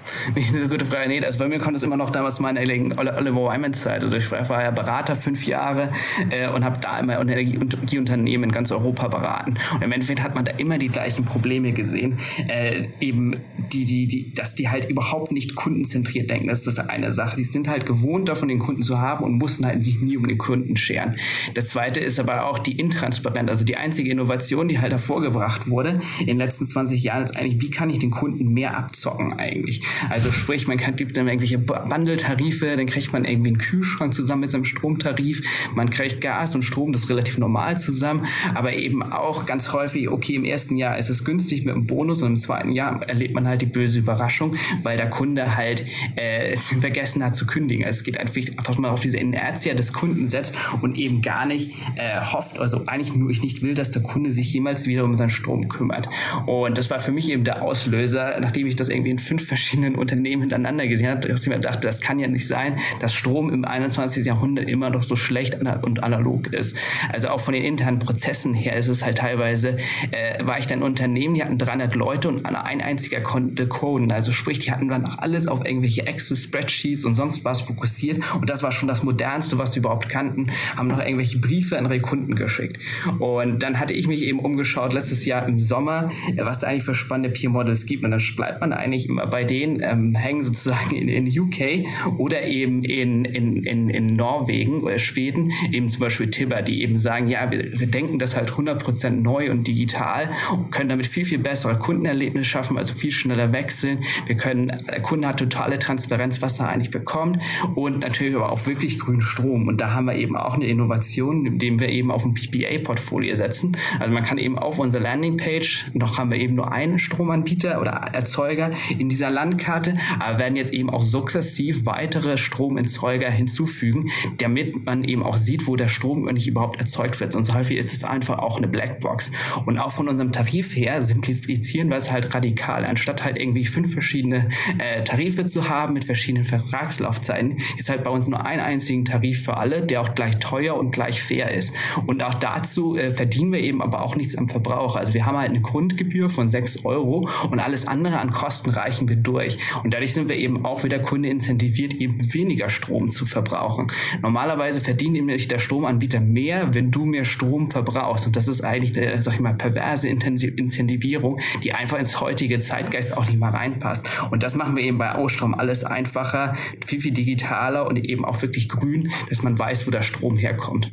Nicht 0.36 0.54
eine 0.54 0.68
gute 0.68 0.86
Frage. 0.86 1.08
Nee, 1.10 1.24
also 1.24 1.40
bei 1.40 1.48
mir 1.48 1.60
kommt 1.60 1.78
es 1.78 1.84
immer 1.84 1.98
noch 1.98 2.10
damals 2.10 2.40
meine 2.40 2.60
Oliver 2.60 3.36
Wyman 3.36 3.74
Zeit. 3.74 4.04
Also 4.04 4.16
ich 4.18 4.32
war 4.32 4.62
ja 4.62 4.72
Berater 4.72 5.16
fünf 5.16 5.46
Jahre 5.46 5.92
äh, 6.30 6.50
und 6.50 6.64
habe 6.64 6.80
da 6.80 7.00
immer 7.00 7.20
Energieunternehmen 7.20 8.50
in 8.50 8.52
ganz 8.52 8.72
Europa 8.72 9.08
beraten. 9.08 9.58
Und 9.76 9.82
im 9.82 9.92
Endeffekt 9.92 10.24
hat 10.24 10.36
man 10.36 10.46
da 10.46 10.52
immer 10.54 10.78
die 10.78 10.90
gleichen 10.90 11.26
Probleme 11.26 11.72
gesehen. 11.74 12.20
Äh, 12.48 12.88
eben 13.00 13.38
die, 13.72 13.86
die, 13.86 14.08
die, 14.08 14.34
dass 14.34 14.56
die 14.56 14.70
halt 14.70 14.90
überhaupt 14.90 15.32
nicht 15.32 15.56
kundenzentriert 15.56 16.30
denken. 16.30 16.48
Das 16.48 16.68
ist 16.68 16.80
eine 16.80 17.12
Sache. 17.12 17.38
Die 17.38 17.46
sind 17.46 17.68
halt 17.68 17.86
gewohnt, 17.86 18.30
davon 18.30 18.48
den 18.48 18.60
Kunden 18.60 18.84
zu 18.84 19.00
haben 19.00 19.24
und 19.24 19.34
mussten 19.38 19.66
halt 19.66 19.84
sich 19.86 20.02
nie 20.02 20.18
um 20.18 20.28
den 20.28 20.38
Kunden 20.38 20.76
scheren. 20.76 21.16
Das 21.56 21.70
zweite 21.70 22.00
ist 22.00 22.20
aber 22.20 22.46
auch 22.46 22.60
die 22.60 22.80
Intransparenz. 22.80 23.50
Also 23.50 23.66
die 23.66 23.78
einzige 23.78 24.10
Innovation, 24.10 24.68
die 24.68 24.80
halt 24.80 24.92
hervorgebracht 24.92 25.70
wurde 25.70 26.02
in 26.20 26.28
den 26.28 26.38
letzten 26.38 26.66
20 26.66 27.04
Jahren, 27.04 27.24
ist 27.24 27.38
eigentlich, 27.38 27.62
wie 27.62 27.70
kann 27.70 27.90
ich 27.90 28.00
den 28.00 28.12
Kunden 28.12 28.54
mehr 28.54 28.78
abzocken 28.78 29.34
eigentlich? 29.34 29.82
Also 30.10 30.32
sprich, 30.32 30.68
man 30.68 30.78
kann, 30.78 30.96
gibt 30.96 31.18
dann 31.18 31.28
irgendwelche 31.28 31.58
Bundle-Tarife, 31.58 32.76
dann 32.76 32.86
kriegt 32.86 33.14
man 33.14 33.26
irgendwie 33.26 33.50
einen 33.50 33.58
Kühlschrank 33.58 34.14
zusammen 34.14 34.42
mit 34.42 34.52
seinem 34.52 34.66
Stromtarif, 34.66 35.42
man 35.76 35.90
kriegt 35.90 36.22
Gas 36.22 36.56
und 36.56 36.64
Strom, 36.64 36.94
das 36.94 37.04
ist 37.04 37.10
relativ 37.10 37.38
normal 37.38 37.78
zusammen, 37.78 38.26
aber 38.54 38.74
eben 38.74 39.04
auch 39.04 39.46
ganz 39.46 39.74
häufig, 39.74 40.10
okay, 40.10 40.36
im 40.36 40.46
ersten 40.46 40.76
Jahr 40.76 40.98
ist 40.98 41.10
es 41.10 41.24
günstig 41.24 41.66
mit 41.66 41.76
einem 41.76 41.86
Bonus 41.86 42.22
und 42.22 42.30
im 42.30 42.38
zweiten 42.38 42.72
Jahr 42.72 43.02
erlebt 43.08 43.34
man 43.34 43.48
halt 43.48 43.62
die 43.62 43.68
böse 43.68 44.00
Überraschung, 44.00 44.56
weil 44.84 44.98
der 44.98 45.10
Kunde 45.10 45.56
halt 45.56 45.86
äh, 46.16 46.52
es 46.52 46.74
vergessen 46.80 47.24
hat 47.24 47.36
zu 47.36 47.46
kündigen. 47.46 47.86
Es 47.86 48.04
geht 48.04 48.20
einfach, 48.20 48.42
dass 48.64 48.78
man 48.78 48.92
auf 48.92 49.02
diese 49.02 49.18
Inertia 49.18 49.74
des 49.74 49.94
Kunden 49.94 50.28
setzt 50.28 50.56
und 50.82 50.98
eben 50.98 51.22
gar 51.22 51.46
nicht 51.46 51.72
äh, 51.96 52.22
hofft, 52.22 52.60
also 52.60 52.86
eigentlich 52.86 53.16
nur 53.16 53.30
ich 53.30 53.42
nicht 53.42 53.62
will, 53.62 53.74
dass 53.74 53.92
der 53.92 54.02
Kunde 54.02 54.32
sich 54.32 54.54
jemals 54.54 54.86
wieder 54.88 55.04
um 55.04 55.16
seinen 55.16 55.30
Strom 55.30 55.68
kümmert. 55.68 56.08
Und 56.46 56.78
das 56.78 56.90
war 56.90 57.00
für 57.00 57.12
mich 57.12 57.30
eben 57.30 57.44
der 57.44 57.62
Auslöser, 57.62 58.40
nachdem 58.40 58.68
ich 58.68 58.76
das 58.76 58.90
irgendwie 58.90 59.12
in 59.12 59.20
fünf 59.20 59.48
verschiedenen 59.48 59.81
verschiedenen 59.82 59.96
Unternehmen 59.96 60.44
hintereinander 60.44 60.88
gesehen 60.88 61.10
hat, 61.10 61.28
dass 61.28 61.44
ich 61.44 61.50
mir 61.50 61.60
dachte, 61.60 61.88
das 61.88 62.02
kann 62.02 62.20
ja 62.20 62.28
nicht 62.28 62.48
sein, 62.48 62.78
dass 63.00 63.14
Strom 63.14 63.52
im 63.52 63.66
21. 63.66 64.26
Jahrhundert 64.26 64.68
immer 64.68 64.90
noch 64.90 65.04
so 65.04 65.16
schlecht 65.16 65.58
und 65.60 66.04
analog 66.04 66.54
ist. 66.54 66.78
Also 67.12 67.30
auch 67.30 67.42
von 67.42 67.54
den 67.54 67.64
internen 67.64 68.00
Prozessen 68.00 68.54
her 68.54 68.76
ist 68.76 68.88
es 68.88 69.04
halt 69.04 69.18
teilweise, 69.18 69.78
äh, 70.12 70.46
war 70.46 70.60
ich 70.60 70.68
dann 70.68 70.84
Unternehmen, 70.84 71.36
die 71.36 71.44
hatten 71.44 71.58
300 71.58 71.96
Leute 71.96 72.28
und 72.30 72.46
ein 72.46 72.82
einziger 72.82 73.22
konnte 73.22 73.68
coden. 73.68 74.12
Also 74.12 74.32
sprich, 74.32 74.60
die 74.60 74.72
hatten 74.72 74.88
dann 74.88 75.06
alles 75.06 75.48
auf 75.48 75.66
irgendwelche 75.66 76.06
Excel-Spreadsheets 76.06 77.06
und 77.06 77.16
sonst 77.16 77.44
was 77.44 77.62
fokussiert 77.62 78.20
und 78.36 78.50
das 78.50 78.64
war 78.64 78.72
schon 78.72 78.88
das 78.88 79.04
Modernste, 79.04 79.58
was 79.58 79.74
sie 79.74 79.80
überhaupt 79.80 80.10
kannten, 80.10 80.52
haben 80.76 80.88
noch 80.88 81.00
irgendwelche 81.00 81.40
Briefe 81.40 81.78
an 81.78 81.86
ihre 81.86 82.00
Kunden 82.00 82.36
geschickt. 82.36 82.80
Und 83.20 83.64
dann 83.64 83.80
hatte 83.80 83.94
ich 83.94 84.08
mich 84.08 84.22
eben 84.22 84.40
umgeschaut 84.40 84.94
letztes 84.94 85.26
Jahr 85.26 85.48
im 85.48 85.60
Sommer, 85.60 86.10
äh, 86.36 86.46
was 86.46 86.60
da 86.60 86.68
eigentlich 86.68 86.84
für 86.84 86.94
spannende 86.94 87.30
Peer-Models 87.30 87.86
gibt 87.86 88.04
und 88.04 88.12
dann 88.12 88.22
bleibt 88.36 88.62
man 88.62 88.74
eigentlich 88.74 89.10
immer 89.10 89.26
bei 89.28 89.44
denen, 89.44 89.71
ähm, 89.82 90.16
hängen 90.16 90.44
sozusagen 90.44 90.96
in, 90.96 91.08
in 91.08 91.28
UK 91.28 91.86
oder 92.18 92.44
eben 92.44 92.84
in, 92.84 93.26
in, 93.26 93.64
in, 93.64 93.90
in 93.90 94.16
Norwegen 94.16 94.82
oder 94.82 95.00
Schweden, 95.00 95.52
eben 95.72 95.90
zum 95.90 96.02
Beispiel 96.02 96.30
Tibber, 96.30 96.62
die 96.62 96.82
eben 96.82 96.98
sagen, 96.98 97.28
ja, 97.28 97.50
wir, 97.52 97.80
wir 97.80 97.88
denken 97.88 98.20
das 98.20 98.36
halt 98.36 98.52
100% 98.52 99.10
neu 99.10 99.52
und 99.52 99.68
digital 99.68 100.30
und 100.52 100.72
können 100.72 100.90
damit 100.90 101.08
viel, 101.08 101.26
viel 101.26 101.40
bessere 101.40 101.78
Kundenerlebnisse 101.78 102.46
schaffen, 102.46 102.78
also 102.78 102.94
viel 102.94 103.12
schneller 103.12 103.52
wechseln. 103.52 104.00
Wir 104.26 104.36
können, 104.36 104.68
der 104.88 105.02
Kunde 105.02 105.28
hat 105.28 105.40
totale 105.40 105.80
Transparenz, 105.80 106.42
was 106.42 106.60
er 106.60 106.70
eigentlich 106.70 106.92
bekommt 106.92 107.40
und 107.76 108.00
natürlich 108.00 108.36
aber 108.36 108.52
auch 108.52 108.66
wirklich 108.66 109.00
grünen 109.00 109.22
Strom. 109.22 109.68
Und 109.68 109.80
da 109.82 109.94
haben 109.94 110.06
wir 110.06 110.16
eben 110.16 110.36
auch 110.36 110.56
eine 110.56 110.66
Innovation, 110.66 111.46
indem 111.46 111.80
wir 111.80 111.90
eben 111.90 112.12
auf 112.12 112.26
ein 112.26 112.34
PPA-Portfolio 112.34 113.36
setzen. 113.36 113.78
Also 114.00 114.14
man 114.14 114.24
kann 114.24 114.38
eben 114.38 114.58
auf 114.58 114.80
unserer 114.80 115.04
Landingpage, 115.04 115.88
noch 115.94 116.18
haben 116.18 116.32
wir 116.32 116.38
eben 116.38 116.56
nur 116.56 116.72
einen 116.72 117.00
Stromanbieter 117.00 117.80
oder 117.80 117.92
Erzeuger 117.92 118.72
in 118.98 119.10
dieser 119.10 119.30
Landkarte 119.30 119.61
Landkarte, 119.62 119.98
aber 120.20 120.40
werden 120.40 120.56
jetzt 120.56 120.74
eben 120.74 120.90
auch 120.90 121.04
sukzessiv 121.04 121.86
weitere 121.86 122.38
Stromerzeuger 122.38 123.30
hinzufügen, 123.30 124.10
damit 124.38 124.86
man 124.86 125.04
eben 125.04 125.24
auch 125.24 125.38
sieht, 125.38 125.68
wo 125.68 125.76
der 125.76 125.88
Strom 125.88 126.28
eigentlich 126.28 126.48
überhaupt 126.48 126.80
erzeugt 126.80 127.20
wird. 127.20 127.34
Sonst 127.34 127.54
häufig 127.54 127.78
ist 127.78 127.94
es 127.94 128.04
einfach 128.04 128.40
auch 128.40 128.58
eine 128.58 128.68
Blackbox. 128.68 129.32
Und 129.66 129.78
auch 129.78 129.92
von 129.92 130.08
unserem 130.08 130.32
Tarif 130.32 130.76
her 130.76 131.06
simplifizieren 131.06 131.90
wir 131.90 131.98
es 131.98 132.12
halt 132.12 132.34
radikal. 132.34 132.86
Anstatt 132.86 133.24
halt 133.24 133.38
irgendwie 133.38 133.66
fünf 133.66 133.94
verschiedene 133.94 134.50
äh, 134.78 135.04
Tarife 135.04 135.46
zu 135.46 135.70
haben 135.70 135.94
mit 135.94 136.06
verschiedenen 136.06 136.46
Vertragslaufzeiten, 136.46 137.60
ist 137.78 137.90
halt 137.90 138.04
bei 138.04 138.10
uns 138.10 138.28
nur 138.28 138.46
ein 138.46 138.60
einzigen 138.60 139.06
Tarif 139.06 139.44
für 139.44 139.58
alle, 139.58 139.86
der 139.86 140.02
auch 140.02 140.16
gleich 140.16 140.40
teuer 140.40 140.76
und 140.76 140.92
gleich 140.92 141.22
fair 141.22 141.52
ist. 141.52 141.74
Und 142.06 142.24
auch 142.24 142.36
dazu 142.36 142.96
äh, 142.96 143.12
verdienen 143.12 143.52
wir 143.52 143.60
eben 143.60 143.82
aber 143.82 144.02
auch 144.02 144.16
nichts 144.16 144.36
am 144.36 144.50
Verbrauch. 144.50 144.96
Also 144.96 145.14
wir 145.14 145.26
haben 145.26 145.38
halt 145.38 145.50
eine 145.50 145.62
Grundgebühr 145.62 146.30
von 146.30 146.50
sechs 146.50 146.84
Euro 146.86 147.30
und 147.50 147.60
alles 147.60 147.88
andere 147.88 148.20
an 148.20 148.32
Kosten 148.32 148.72
reichen 148.72 149.08
wir 149.08 149.18
durch. 149.18 149.51
Und 149.84 149.94
dadurch 149.94 150.14
sind 150.14 150.30
wir 150.30 150.36
eben 150.38 150.66
auch 150.66 150.84
wieder 150.84 151.00
Kunde 151.00 151.30
incentiviert, 151.30 151.94
eben 151.94 152.34
weniger 152.34 152.70
Strom 152.70 153.10
zu 153.10 153.26
verbrauchen. 153.26 153.92
Normalerweise 154.22 154.82
verdient 154.82 155.14
nämlich 155.14 155.48
der 155.48 155.60
Stromanbieter 155.60 156.20
mehr, 156.20 156.74
wenn 156.74 156.92
du 156.92 157.06
mehr 157.06 157.26
Strom 157.26 157.72
verbrauchst. 157.72 158.28
Und 158.28 158.36
das 158.36 158.48
ist 158.48 158.62
eigentlich 158.62 158.98
eine, 158.98 159.22
sag 159.22 159.36
ich 159.36 159.40
mal, 159.40 159.54
perverse 159.54 160.08
Incentivierung, 160.10 161.40
die 161.64 161.74
einfach 161.74 161.98
ins 161.98 162.20
heutige 162.20 162.60
Zeitgeist 162.60 163.16
auch 163.18 163.26
nicht 163.26 163.40
mal 163.40 163.52
reinpasst. 163.52 164.04
Und 164.30 164.44
das 164.44 164.56
machen 164.56 164.76
wir 164.76 164.84
eben 164.84 164.98
bei 164.98 165.18
Ostrom 165.18 165.54
alles 165.54 165.84
einfacher, 165.84 166.56
viel, 166.86 167.02
viel 167.02 167.14
digitaler 167.14 167.88
und 167.88 167.98
eben 168.04 168.26
auch 168.26 168.42
wirklich 168.42 168.70
grün, 168.70 169.12
dass 169.30 169.44
man 169.44 169.58
weiß, 169.58 169.88
wo 169.88 169.92
der 169.92 170.02
Strom 170.02 170.38
herkommt. 170.38 170.92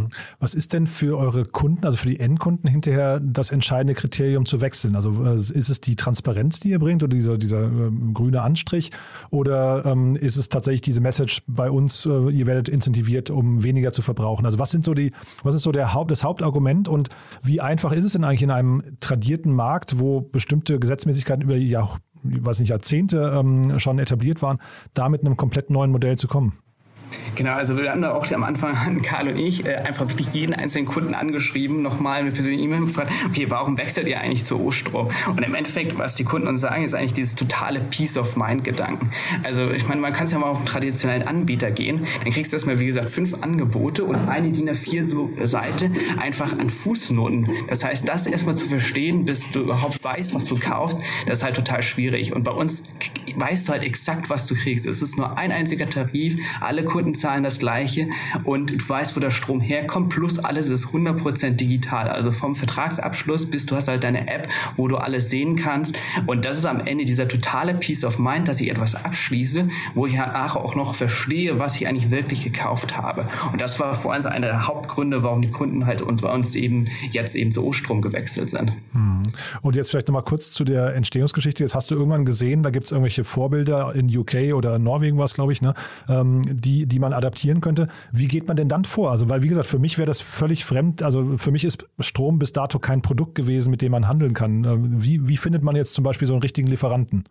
Mhm. 0.00 0.08
Was 0.38 0.54
ist 0.54 0.72
denn 0.72 0.86
für 0.86 1.18
eure 1.18 1.44
Kunden, 1.44 1.84
also 1.84 1.96
für 1.96 2.08
die 2.08 2.20
Endkunden 2.20 2.68
hinterher 2.68 3.20
das 3.20 3.50
entscheidende 3.50 3.94
Kriterium 3.94 4.46
zu 4.46 4.60
wechseln? 4.60 4.96
Also 4.96 5.24
äh, 5.24 5.34
ist 5.34 5.68
es 5.68 5.80
die 5.80 5.96
Transparenz, 5.96 6.60
die 6.60 6.70
ihr 6.70 6.78
bringt 6.78 7.02
oder 7.02 7.14
dieser, 7.14 7.38
dieser 7.38 7.64
äh, 7.64 7.90
grüne 8.12 8.42
Anstrich 8.42 8.90
oder 9.30 9.84
ähm, 9.86 10.16
ist 10.16 10.36
es 10.36 10.48
tatsächlich 10.48 10.82
diese 10.82 11.00
Message 11.00 11.42
bei 11.46 11.70
uns, 11.70 12.06
äh, 12.06 12.30
ihr 12.30 12.46
werdet 12.46 12.68
incentiviert, 12.68 13.30
um 13.30 13.62
weniger 13.62 13.92
zu 13.92 14.02
verbrauchen? 14.02 14.46
Also 14.46 14.58
was 14.58 14.70
sind 14.70 14.84
so 14.84 14.94
die, 14.94 15.12
was 15.42 15.54
ist 15.54 15.62
so 15.62 15.72
der 15.72 15.94
Haupt, 15.94 16.10
das 16.10 16.24
Hauptargument 16.24 16.88
und 16.88 17.08
wie 17.42 17.60
einfach 17.60 17.92
ist 17.92 18.04
es 18.04 18.12
denn 18.12 18.24
eigentlich 18.24 18.42
in 18.42 18.50
einem 18.50 18.82
tradierten 19.00 19.52
Markt, 19.52 19.98
wo 19.98 20.20
bestimmte 20.20 20.78
Gesetzmäßigkeiten 20.78 21.42
über 21.42 21.56
Jahr, 21.56 21.98
weiß 22.22 22.60
nicht, 22.60 22.70
Jahrzehnte 22.70 23.32
ähm, 23.34 23.78
schon 23.78 23.98
etabliert 23.98 24.42
waren, 24.42 24.58
da 24.94 25.08
mit 25.08 25.24
einem 25.24 25.36
komplett 25.36 25.70
neuen 25.70 25.90
Modell 25.90 26.16
zu 26.16 26.28
kommen? 26.28 26.54
Genau, 27.36 27.54
also 27.54 27.76
wir 27.76 27.90
haben 27.90 28.02
da 28.02 28.12
auch 28.12 28.30
am 28.32 28.44
Anfang, 28.44 29.02
Karl 29.02 29.28
und 29.28 29.38
ich, 29.38 29.66
äh, 29.66 29.76
einfach 29.76 30.08
wirklich 30.08 30.32
jeden 30.34 30.52
einzelnen 30.52 30.86
Kunden 30.86 31.14
angeschrieben, 31.14 31.82
nochmal 31.82 32.22
mit 32.22 32.34
persönlichen 32.34 32.64
E-Mail 32.64 32.86
gefragt, 32.86 33.12
okay, 33.26 33.46
warum 33.48 33.78
wechselt 33.78 34.06
ihr 34.06 34.20
eigentlich 34.20 34.44
zu 34.44 34.60
O-Strom? 34.60 35.08
Und 35.28 35.42
im 35.42 35.54
Endeffekt, 35.54 35.96
was 35.96 36.14
die 36.14 36.24
Kunden 36.24 36.48
uns 36.48 36.60
sagen, 36.60 36.84
ist 36.84 36.94
eigentlich 36.94 37.14
dieses 37.14 37.34
totale 37.34 37.80
Peace 37.80 38.16
of 38.16 38.36
Mind-Gedanken. 38.36 39.10
Also 39.42 39.70
ich 39.70 39.88
meine, 39.88 40.00
man 40.00 40.12
kann 40.12 40.26
es 40.26 40.32
ja 40.32 40.38
mal 40.38 40.48
auf 40.48 40.58
einen 40.58 40.66
traditionellen 40.66 41.26
Anbieter 41.26 41.70
gehen, 41.70 42.06
dann 42.22 42.32
kriegst 42.32 42.52
du 42.52 42.56
erstmal, 42.56 42.78
wie 42.78 42.86
gesagt, 42.86 43.10
fünf 43.10 43.34
Angebote 43.40 44.04
und 44.04 44.28
eine 44.28 44.50
DIN 44.50 44.68
A4-Seite 44.70 45.90
einfach 46.18 46.52
an 46.58 46.70
Fußnoten. 46.70 47.48
Das 47.68 47.84
heißt, 47.84 48.08
das 48.08 48.26
erstmal 48.26 48.56
zu 48.56 48.66
verstehen, 48.66 49.24
bis 49.24 49.50
du 49.50 49.60
überhaupt 49.60 50.02
weißt, 50.02 50.34
was 50.34 50.46
du 50.46 50.58
kaufst, 50.58 50.98
das 51.26 51.38
ist 51.38 51.44
halt 51.44 51.56
total 51.56 51.82
schwierig. 51.82 52.34
Und 52.34 52.44
bei 52.44 52.52
uns 52.52 52.84
weißt 53.34 53.68
du 53.68 53.72
halt 53.72 53.82
exakt, 53.82 54.28
was 54.28 54.46
du 54.46 54.54
kriegst. 54.54 54.86
Es 54.86 55.02
ist 55.02 55.16
nur 55.16 55.38
ein 55.38 55.52
einziger 55.52 55.88
Tarif, 55.88 56.36
alle 56.60 56.84
Kunden 56.84 56.99
zahlen 57.14 57.42
das 57.42 57.58
gleiche 57.58 58.08
und 58.44 58.70
du 58.70 58.88
weißt, 58.88 59.16
wo 59.16 59.20
der 59.20 59.30
Strom 59.30 59.60
herkommt, 59.60 60.10
plus 60.10 60.38
alles 60.38 60.68
ist 60.68 60.86
100% 60.86 61.50
digital. 61.50 62.08
Also 62.08 62.32
vom 62.32 62.56
Vertragsabschluss 62.56 63.46
bis 63.46 63.66
du 63.66 63.76
hast 63.76 63.88
halt 63.88 64.04
deine 64.04 64.28
App, 64.28 64.48
wo 64.76 64.88
du 64.88 64.96
alles 64.96 65.30
sehen 65.30 65.56
kannst. 65.56 65.94
Und 66.26 66.44
das 66.44 66.58
ist 66.58 66.66
am 66.66 66.80
Ende 66.80 67.04
dieser 67.04 67.28
totale 67.28 67.74
Peace 67.74 68.04
of 68.04 68.18
Mind, 68.18 68.48
dass 68.48 68.60
ich 68.60 68.70
etwas 68.70 68.94
abschließe, 68.94 69.68
wo 69.94 70.06
ich 70.06 70.14
danach 70.14 70.56
auch 70.56 70.74
noch 70.74 70.94
verstehe, 70.94 71.58
was 71.58 71.76
ich 71.76 71.86
eigentlich 71.86 72.10
wirklich 72.10 72.44
gekauft 72.44 72.96
habe. 72.96 73.26
Und 73.52 73.60
das 73.60 73.78
war 73.80 73.94
vor 73.94 74.12
allem 74.12 74.20
einer 74.26 74.48
der 74.48 74.66
Hauptgründe, 74.66 75.22
warum 75.22 75.40
die 75.40 75.50
Kunden 75.50 75.86
halt 75.86 76.02
und 76.02 76.22
bei 76.22 76.32
uns 76.32 76.54
eben 76.56 76.88
jetzt 77.10 77.36
eben 77.36 77.52
zu 77.52 77.64
O-Strom 77.64 78.02
gewechselt 78.02 78.50
sind. 78.50 78.72
Hm. 78.92 79.22
Und 79.62 79.76
jetzt 79.76 79.90
vielleicht 79.90 80.08
nochmal 80.08 80.24
kurz 80.24 80.52
zu 80.52 80.64
der 80.64 80.94
Entstehungsgeschichte. 80.94 81.62
Jetzt 81.62 81.74
hast 81.74 81.90
du 81.90 81.94
irgendwann 81.94 82.24
gesehen, 82.24 82.62
da 82.62 82.70
gibt 82.70 82.86
es 82.86 82.92
irgendwelche 82.92 83.24
Vorbilder 83.24 83.94
in 83.94 84.14
UK 84.14 84.54
oder 84.54 84.78
Norwegen 84.78 85.18
was, 85.18 85.34
glaube 85.34 85.52
ich, 85.52 85.62
ne, 85.62 85.74
ähm, 86.08 86.42
die, 86.48 86.86
die 86.90 86.98
man 86.98 87.12
adaptieren 87.12 87.60
könnte. 87.60 87.88
Wie 88.12 88.28
geht 88.28 88.46
man 88.46 88.56
denn 88.56 88.68
dann 88.68 88.84
vor? 88.84 89.10
Also, 89.10 89.28
weil, 89.28 89.42
wie 89.42 89.48
gesagt, 89.48 89.66
für 89.66 89.78
mich 89.78 89.96
wäre 89.96 90.06
das 90.06 90.20
völlig 90.20 90.64
fremd. 90.64 91.02
Also 91.02 91.38
für 91.38 91.50
mich 91.50 91.64
ist 91.64 91.86
Strom 92.00 92.38
bis 92.38 92.52
dato 92.52 92.78
kein 92.78 93.00
Produkt 93.00 93.34
gewesen, 93.34 93.70
mit 93.70 93.80
dem 93.80 93.92
man 93.92 94.08
handeln 94.08 94.34
kann. 94.34 94.64
Ähm, 94.64 95.02
wie, 95.02 95.28
wie 95.28 95.36
findet 95.36 95.62
man 95.62 95.76
jetzt 95.76 95.94
zum 95.94 96.04
Beispiel 96.04 96.28
so 96.28 96.34
einen 96.34 96.42
richtigen 96.42 96.68
Lieferanten? 96.68 97.24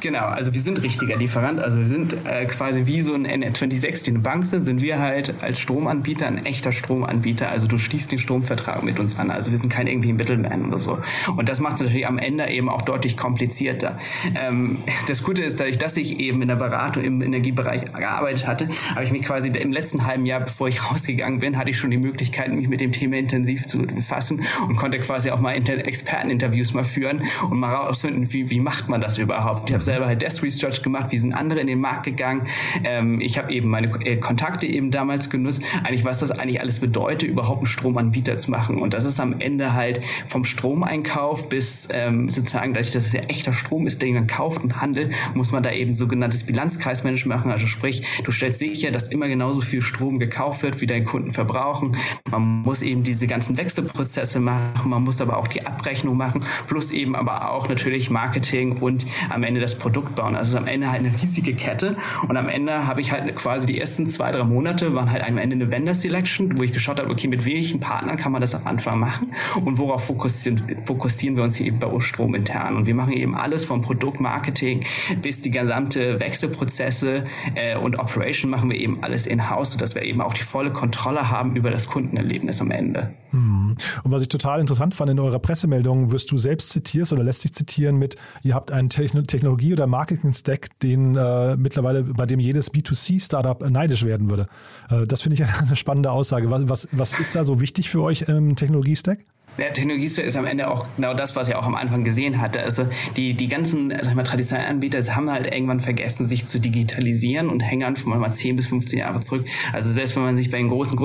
Genau, 0.00 0.26
also 0.26 0.54
wir 0.54 0.60
sind 0.60 0.80
richtiger 0.82 1.16
Lieferant, 1.16 1.58
also 1.58 1.80
wir 1.80 1.88
sind 1.88 2.14
äh, 2.24 2.44
quasi 2.46 2.86
wie 2.86 3.00
so 3.00 3.14
ein 3.14 3.26
N26, 3.26 4.04
die 4.04 4.10
eine 4.10 4.20
Bank 4.20 4.46
sind, 4.46 4.64
sind 4.64 4.80
wir 4.80 5.00
halt 5.00 5.34
als 5.42 5.58
Stromanbieter 5.58 6.26
ein 6.26 6.46
echter 6.46 6.72
Stromanbieter. 6.72 7.48
Also 7.48 7.66
du 7.66 7.78
schließt 7.78 8.12
den 8.12 8.20
Stromvertrag 8.20 8.84
mit 8.84 9.00
uns 9.00 9.18
an, 9.18 9.32
also 9.32 9.50
wir 9.50 9.58
sind 9.58 9.70
kein 9.70 9.88
irgendwie 9.88 10.12
Middleman 10.12 10.66
oder 10.66 10.78
so. 10.78 10.98
Und 11.36 11.48
das 11.48 11.58
macht 11.58 11.74
es 11.74 11.80
natürlich 11.80 12.06
am 12.06 12.18
Ende 12.18 12.48
eben 12.48 12.68
auch 12.68 12.82
deutlich 12.82 13.16
komplizierter. 13.16 13.98
Ähm, 14.36 14.78
das 15.08 15.24
Gute 15.24 15.42
ist, 15.42 15.58
dadurch, 15.58 15.78
dass 15.78 15.96
ich 15.96 16.20
eben 16.20 16.42
in 16.42 16.48
der 16.48 16.56
Beratung 16.56 17.02
im 17.02 17.20
Energiebereich 17.20 17.92
gearbeitet 17.92 18.46
hatte, 18.46 18.68
habe 18.94 19.04
ich 19.04 19.10
mich 19.10 19.22
quasi 19.22 19.48
im 19.48 19.72
letzten 19.72 20.06
halben 20.06 20.26
Jahr, 20.26 20.40
bevor 20.40 20.68
ich 20.68 20.90
rausgegangen 20.92 21.40
bin, 21.40 21.58
hatte 21.58 21.70
ich 21.70 21.78
schon 21.78 21.90
die 21.90 21.98
Möglichkeit, 21.98 22.52
mich 22.52 22.68
mit 22.68 22.80
dem 22.80 22.92
Thema 22.92 23.16
intensiv 23.16 23.66
zu 23.66 23.78
befassen 23.78 24.42
und 24.68 24.76
konnte 24.76 25.00
quasi 25.00 25.30
auch 25.30 25.40
mal 25.40 25.54
Experteninterviews 25.54 26.72
mal 26.72 26.84
führen 26.84 27.22
und 27.50 27.58
mal 27.58 27.74
rausfinden, 27.74 28.32
wie, 28.32 28.48
wie 28.50 28.60
macht 28.60 28.88
man 28.88 29.00
das 29.00 29.18
überhaupt. 29.18 29.68
Ich 29.68 29.74
habe 29.74 29.87
selber 29.88 30.06
halt 30.06 30.20
Desk 30.20 30.42
Research 30.42 30.82
gemacht, 30.82 31.06
wie 31.12 31.18
sind 31.18 31.32
andere 31.32 31.60
in 31.60 31.66
den 31.66 31.80
Markt 31.80 32.04
gegangen. 32.04 32.46
Ähm, 32.84 33.22
ich 33.22 33.38
habe 33.38 33.50
eben 33.52 33.70
meine 33.70 33.88
äh, 34.04 34.16
Kontakte 34.16 34.66
eben 34.66 34.90
damals 34.90 35.30
genutzt, 35.30 35.62
eigentlich 35.82 36.04
was 36.04 36.20
das 36.20 36.30
eigentlich 36.30 36.60
alles 36.60 36.80
bedeutet, 36.80 37.28
überhaupt 37.28 37.60
einen 37.60 37.66
Stromanbieter 37.66 38.36
zu 38.36 38.50
machen. 38.50 38.76
Und 38.76 38.92
das 38.92 39.04
ist 39.04 39.18
am 39.18 39.40
Ende 39.40 39.72
halt 39.72 40.02
vom 40.26 40.44
Stromeinkauf 40.44 41.48
bis 41.48 41.88
ähm, 41.90 42.28
sozusagen, 42.28 42.74
dass 42.74 42.90
das 42.90 43.12
ja 43.14 43.22
echter 43.22 43.54
Strom 43.54 43.86
ist, 43.86 44.02
den 44.02 44.12
man 44.12 44.26
kauft 44.26 44.62
und 44.62 44.78
handelt, 44.78 45.14
muss 45.34 45.52
man 45.52 45.62
da 45.62 45.72
eben 45.72 45.94
sogenanntes 45.94 46.44
Bilanzkreismanagement 46.44 47.38
machen. 47.38 47.50
Also 47.50 47.66
sprich, 47.66 48.06
du 48.24 48.30
stellst 48.30 48.58
sicher, 48.58 48.90
dass 48.90 49.08
immer 49.08 49.26
genauso 49.28 49.62
viel 49.62 49.80
Strom 49.80 50.18
gekauft 50.18 50.62
wird, 50.62 50.82
wie 50.82 50.86
deine 50.86 51.04
Kunden 51.04 51.32
verbrauchen. 51.32 51.96
Man 52.30 52.42
muss 52.42 52.82
eben 52.82 53.04
diese 53.04 53.26
ganzen 53.26 53.56
Wechselprozesse 53.56 54.38
machen, 54.38 54.90
man 54.90 55.02
muss 55.02 55.22
aber 55.22 55.38
auch 55.38 55.48
die 55.48 55.64
Abrechnung 55.64 56.16
machen, 56.18 56.44
plus 56.66 56.90
eben 56.90 57.16
aber 57.16 57.50
auch 57.50 57.70
natürlich 57.70 58.10
Marketing 58.10 58.78
und 58.78 59.06
am 59.30 59.42
Ende 59.44 59.60
das 59.60 59.77
Produkt 59.78 60.14
bauen. 60.14 60.36
Also 60.36 60.58
am 60.58 60.66
Ende 60.66 60.90
halt 60.90 61.04
eine 61.04 61.20
riesige 61.20 61.54
Kette 61.54 61.94
und 62.28 62.36
am 62.36 62.48
Ende 62.48 62.86
habe 62.86 63.00
ich 63.00 63.12
halt 63.12 63.34
quasi 63.36 63.66
die 63.66 63.78
ersten 63.78 64.08
zwei, 64.10 64.32
drei 64.32 64.44
Monate 64.44 64.94
waren 64.94 65.10
halt 65.10 65.22
am 65.22 65.38
Ende 65.38 65.54
eine 65.54 65.70
Vendor 65.70 65.94
Selection, 65.94 66.58
wo 66.58 66.62
ich 66.62 66.72
geschaut 66.72 66.98
habe, 66.98 67.10
okay, 67.10 67.28
mit 67.28 67.46
welchen 67.46 67.80
Partnern 67.80 68.16
kann 68.16 68.32
man 68.32 68.40
das 68.40 68.54
am 68.54 68.66
Anfang 68.66 68.98
machen 68.98 69.32
und 69.64 69.78
worauf 69.78 70.04
fokussieren, 70.06 70.62
fokussieren 70.84 71.36
wir 71.36 71.44
uns 71.44 71.56
hier 71.56 71.66
eben 71.66 71.78
bei 71.78 71.86
Ostrom 71.86 72.34
intern. 72.34 72.76
Und 72.76 72.86
wir 72.86 72.94
machen 72.94 73.12
eben 73.12 73.34
alles 73.34 73.64
vom 73.64 73.82
Produktmarketing 73.82 74.84
bis 75.22 75.42
die 75.42 75.50
gesamte 75.50 76.20
Wechselprozesse 76.20 77.24
äh, 77.54 77.76
und 77.76 77.98
Operation 77.98 78.50
machen 78.50 78.70
wir 78.70 78.78
eben 78.78 79.02
alles 79.02 79.26
in-house, 79.26 79.72
sodass 79.72 79.94
wir 79.94 80.02
eben 80.02 80.20
auch 80.20 80.34
die 80.34 80.42
volle 80.42 80.72
Kontrolle 80.72 81.30
haben 81.30 81.56
über 81.56 81.70
das 81.70 81.88
Kundenerlebnis 81.88 82.60
am 82.60 82.70
Ende. 82.70 83.14
Hm. 83.30 83.76
Und 84.04 84.10
was 84.10 84.22
ich 84.22 84.28
total 84.28 84.60
interessant 84.60 84.94
fand 84.94 85.10
in 85.10 85.18
eurer 85.18 85.38
Pressemeldung, 85.38 86.12
wirst 86.12 86.30
du 86.30 86.38
selbst 86.38 86.70
zitierst 86.70 87.12
oder 87.12 87.22
lässt 87.22 87.44
dich 87.44 87.52
zitieren 87.52 87.98
mit, 87.98 88.16
ihr 88.42 88.54
habt 88.54 88.72
einen 88.72 88.88
Technologie 88.88 89.67
Technologie- 89.68 89.72
oder 89.72 89.86
Marketing-Stack, 89.86 90.78
den 90.80 91.16
äh, 91.16 91.56
mittlerweile, 91.56 92.02
bei 92.02 92.26
dem 92.26 92.40
jedes 92.40 92.72
B2C-Startup 92.72 93.68
neidisch 93.68 94.04
werden 94.04 94.30
würde. 94.30 94.46
Äh, 94.90 95.06
das 95.06 95.22
finde 95.22 95.34
ich 95.34 95.44
eine 95.44 95.76
spannende 95.76 96.10
Aussage. 96.10 96.50
Was, 96.50 96.68
was, 96.68 96.88
was 96.92 97.18
ist 97.18 97.34
da 97.34 97.44
so 97.44 97.60
wichtig 97.60 97.90
für 97.90 98.02
euch 98.02 98.22
im 98.22 98.56
Technologie-Stack? 98.56 99.18
Der 99.58 99.72
Technologie 99.72 100.04
ist 100.04 100.36
am 100.36 100.46
Ende 100.46 100.70
auch 100.70 100.86
genau 100.96 101.14
das, 101.14 101.34
was 101.34 101.48
ich 101.48 101.54
auch 101.54 101.66
am 101.66 101.74
Anfang 101.74 102.04
gesehen 102.04 102.40
hatte. 102.40 102.62
Also 102.62 102.86
die, 103.16 103.34
die 103.34 103.48
ganzen 103.48 103.92
sag 104.02 104.14
mal, 104.14 104.22
traditionellen 104.22 104.70
Anbieter 104.70 104.98
haben 105.14 105.30
halt 105.30 105.52
irgendwann 105.52 105.80
vergessen, 105.80 106.28
sich 106.28 106.46
zu 106.46 106.60
digitalisieren 106.60 107.48
und 107.48 107.60
hängen 107.60 107.82
einfach 107.82 108.06
mal 108.06 108.32
10 108.32 108.56
bis 108.56 108.68
15 108.68 109.00
Jahre 109.00 109.20
zurück. 109.20 109.46
Also 109.72 109.90
selbst 109.90 110.14
wenn 110.16 110.22
man 110.22 110.36
sich 110.36 110.50
bei 110.50 110.58
den 110.58 110.68
großen 110.68 110.96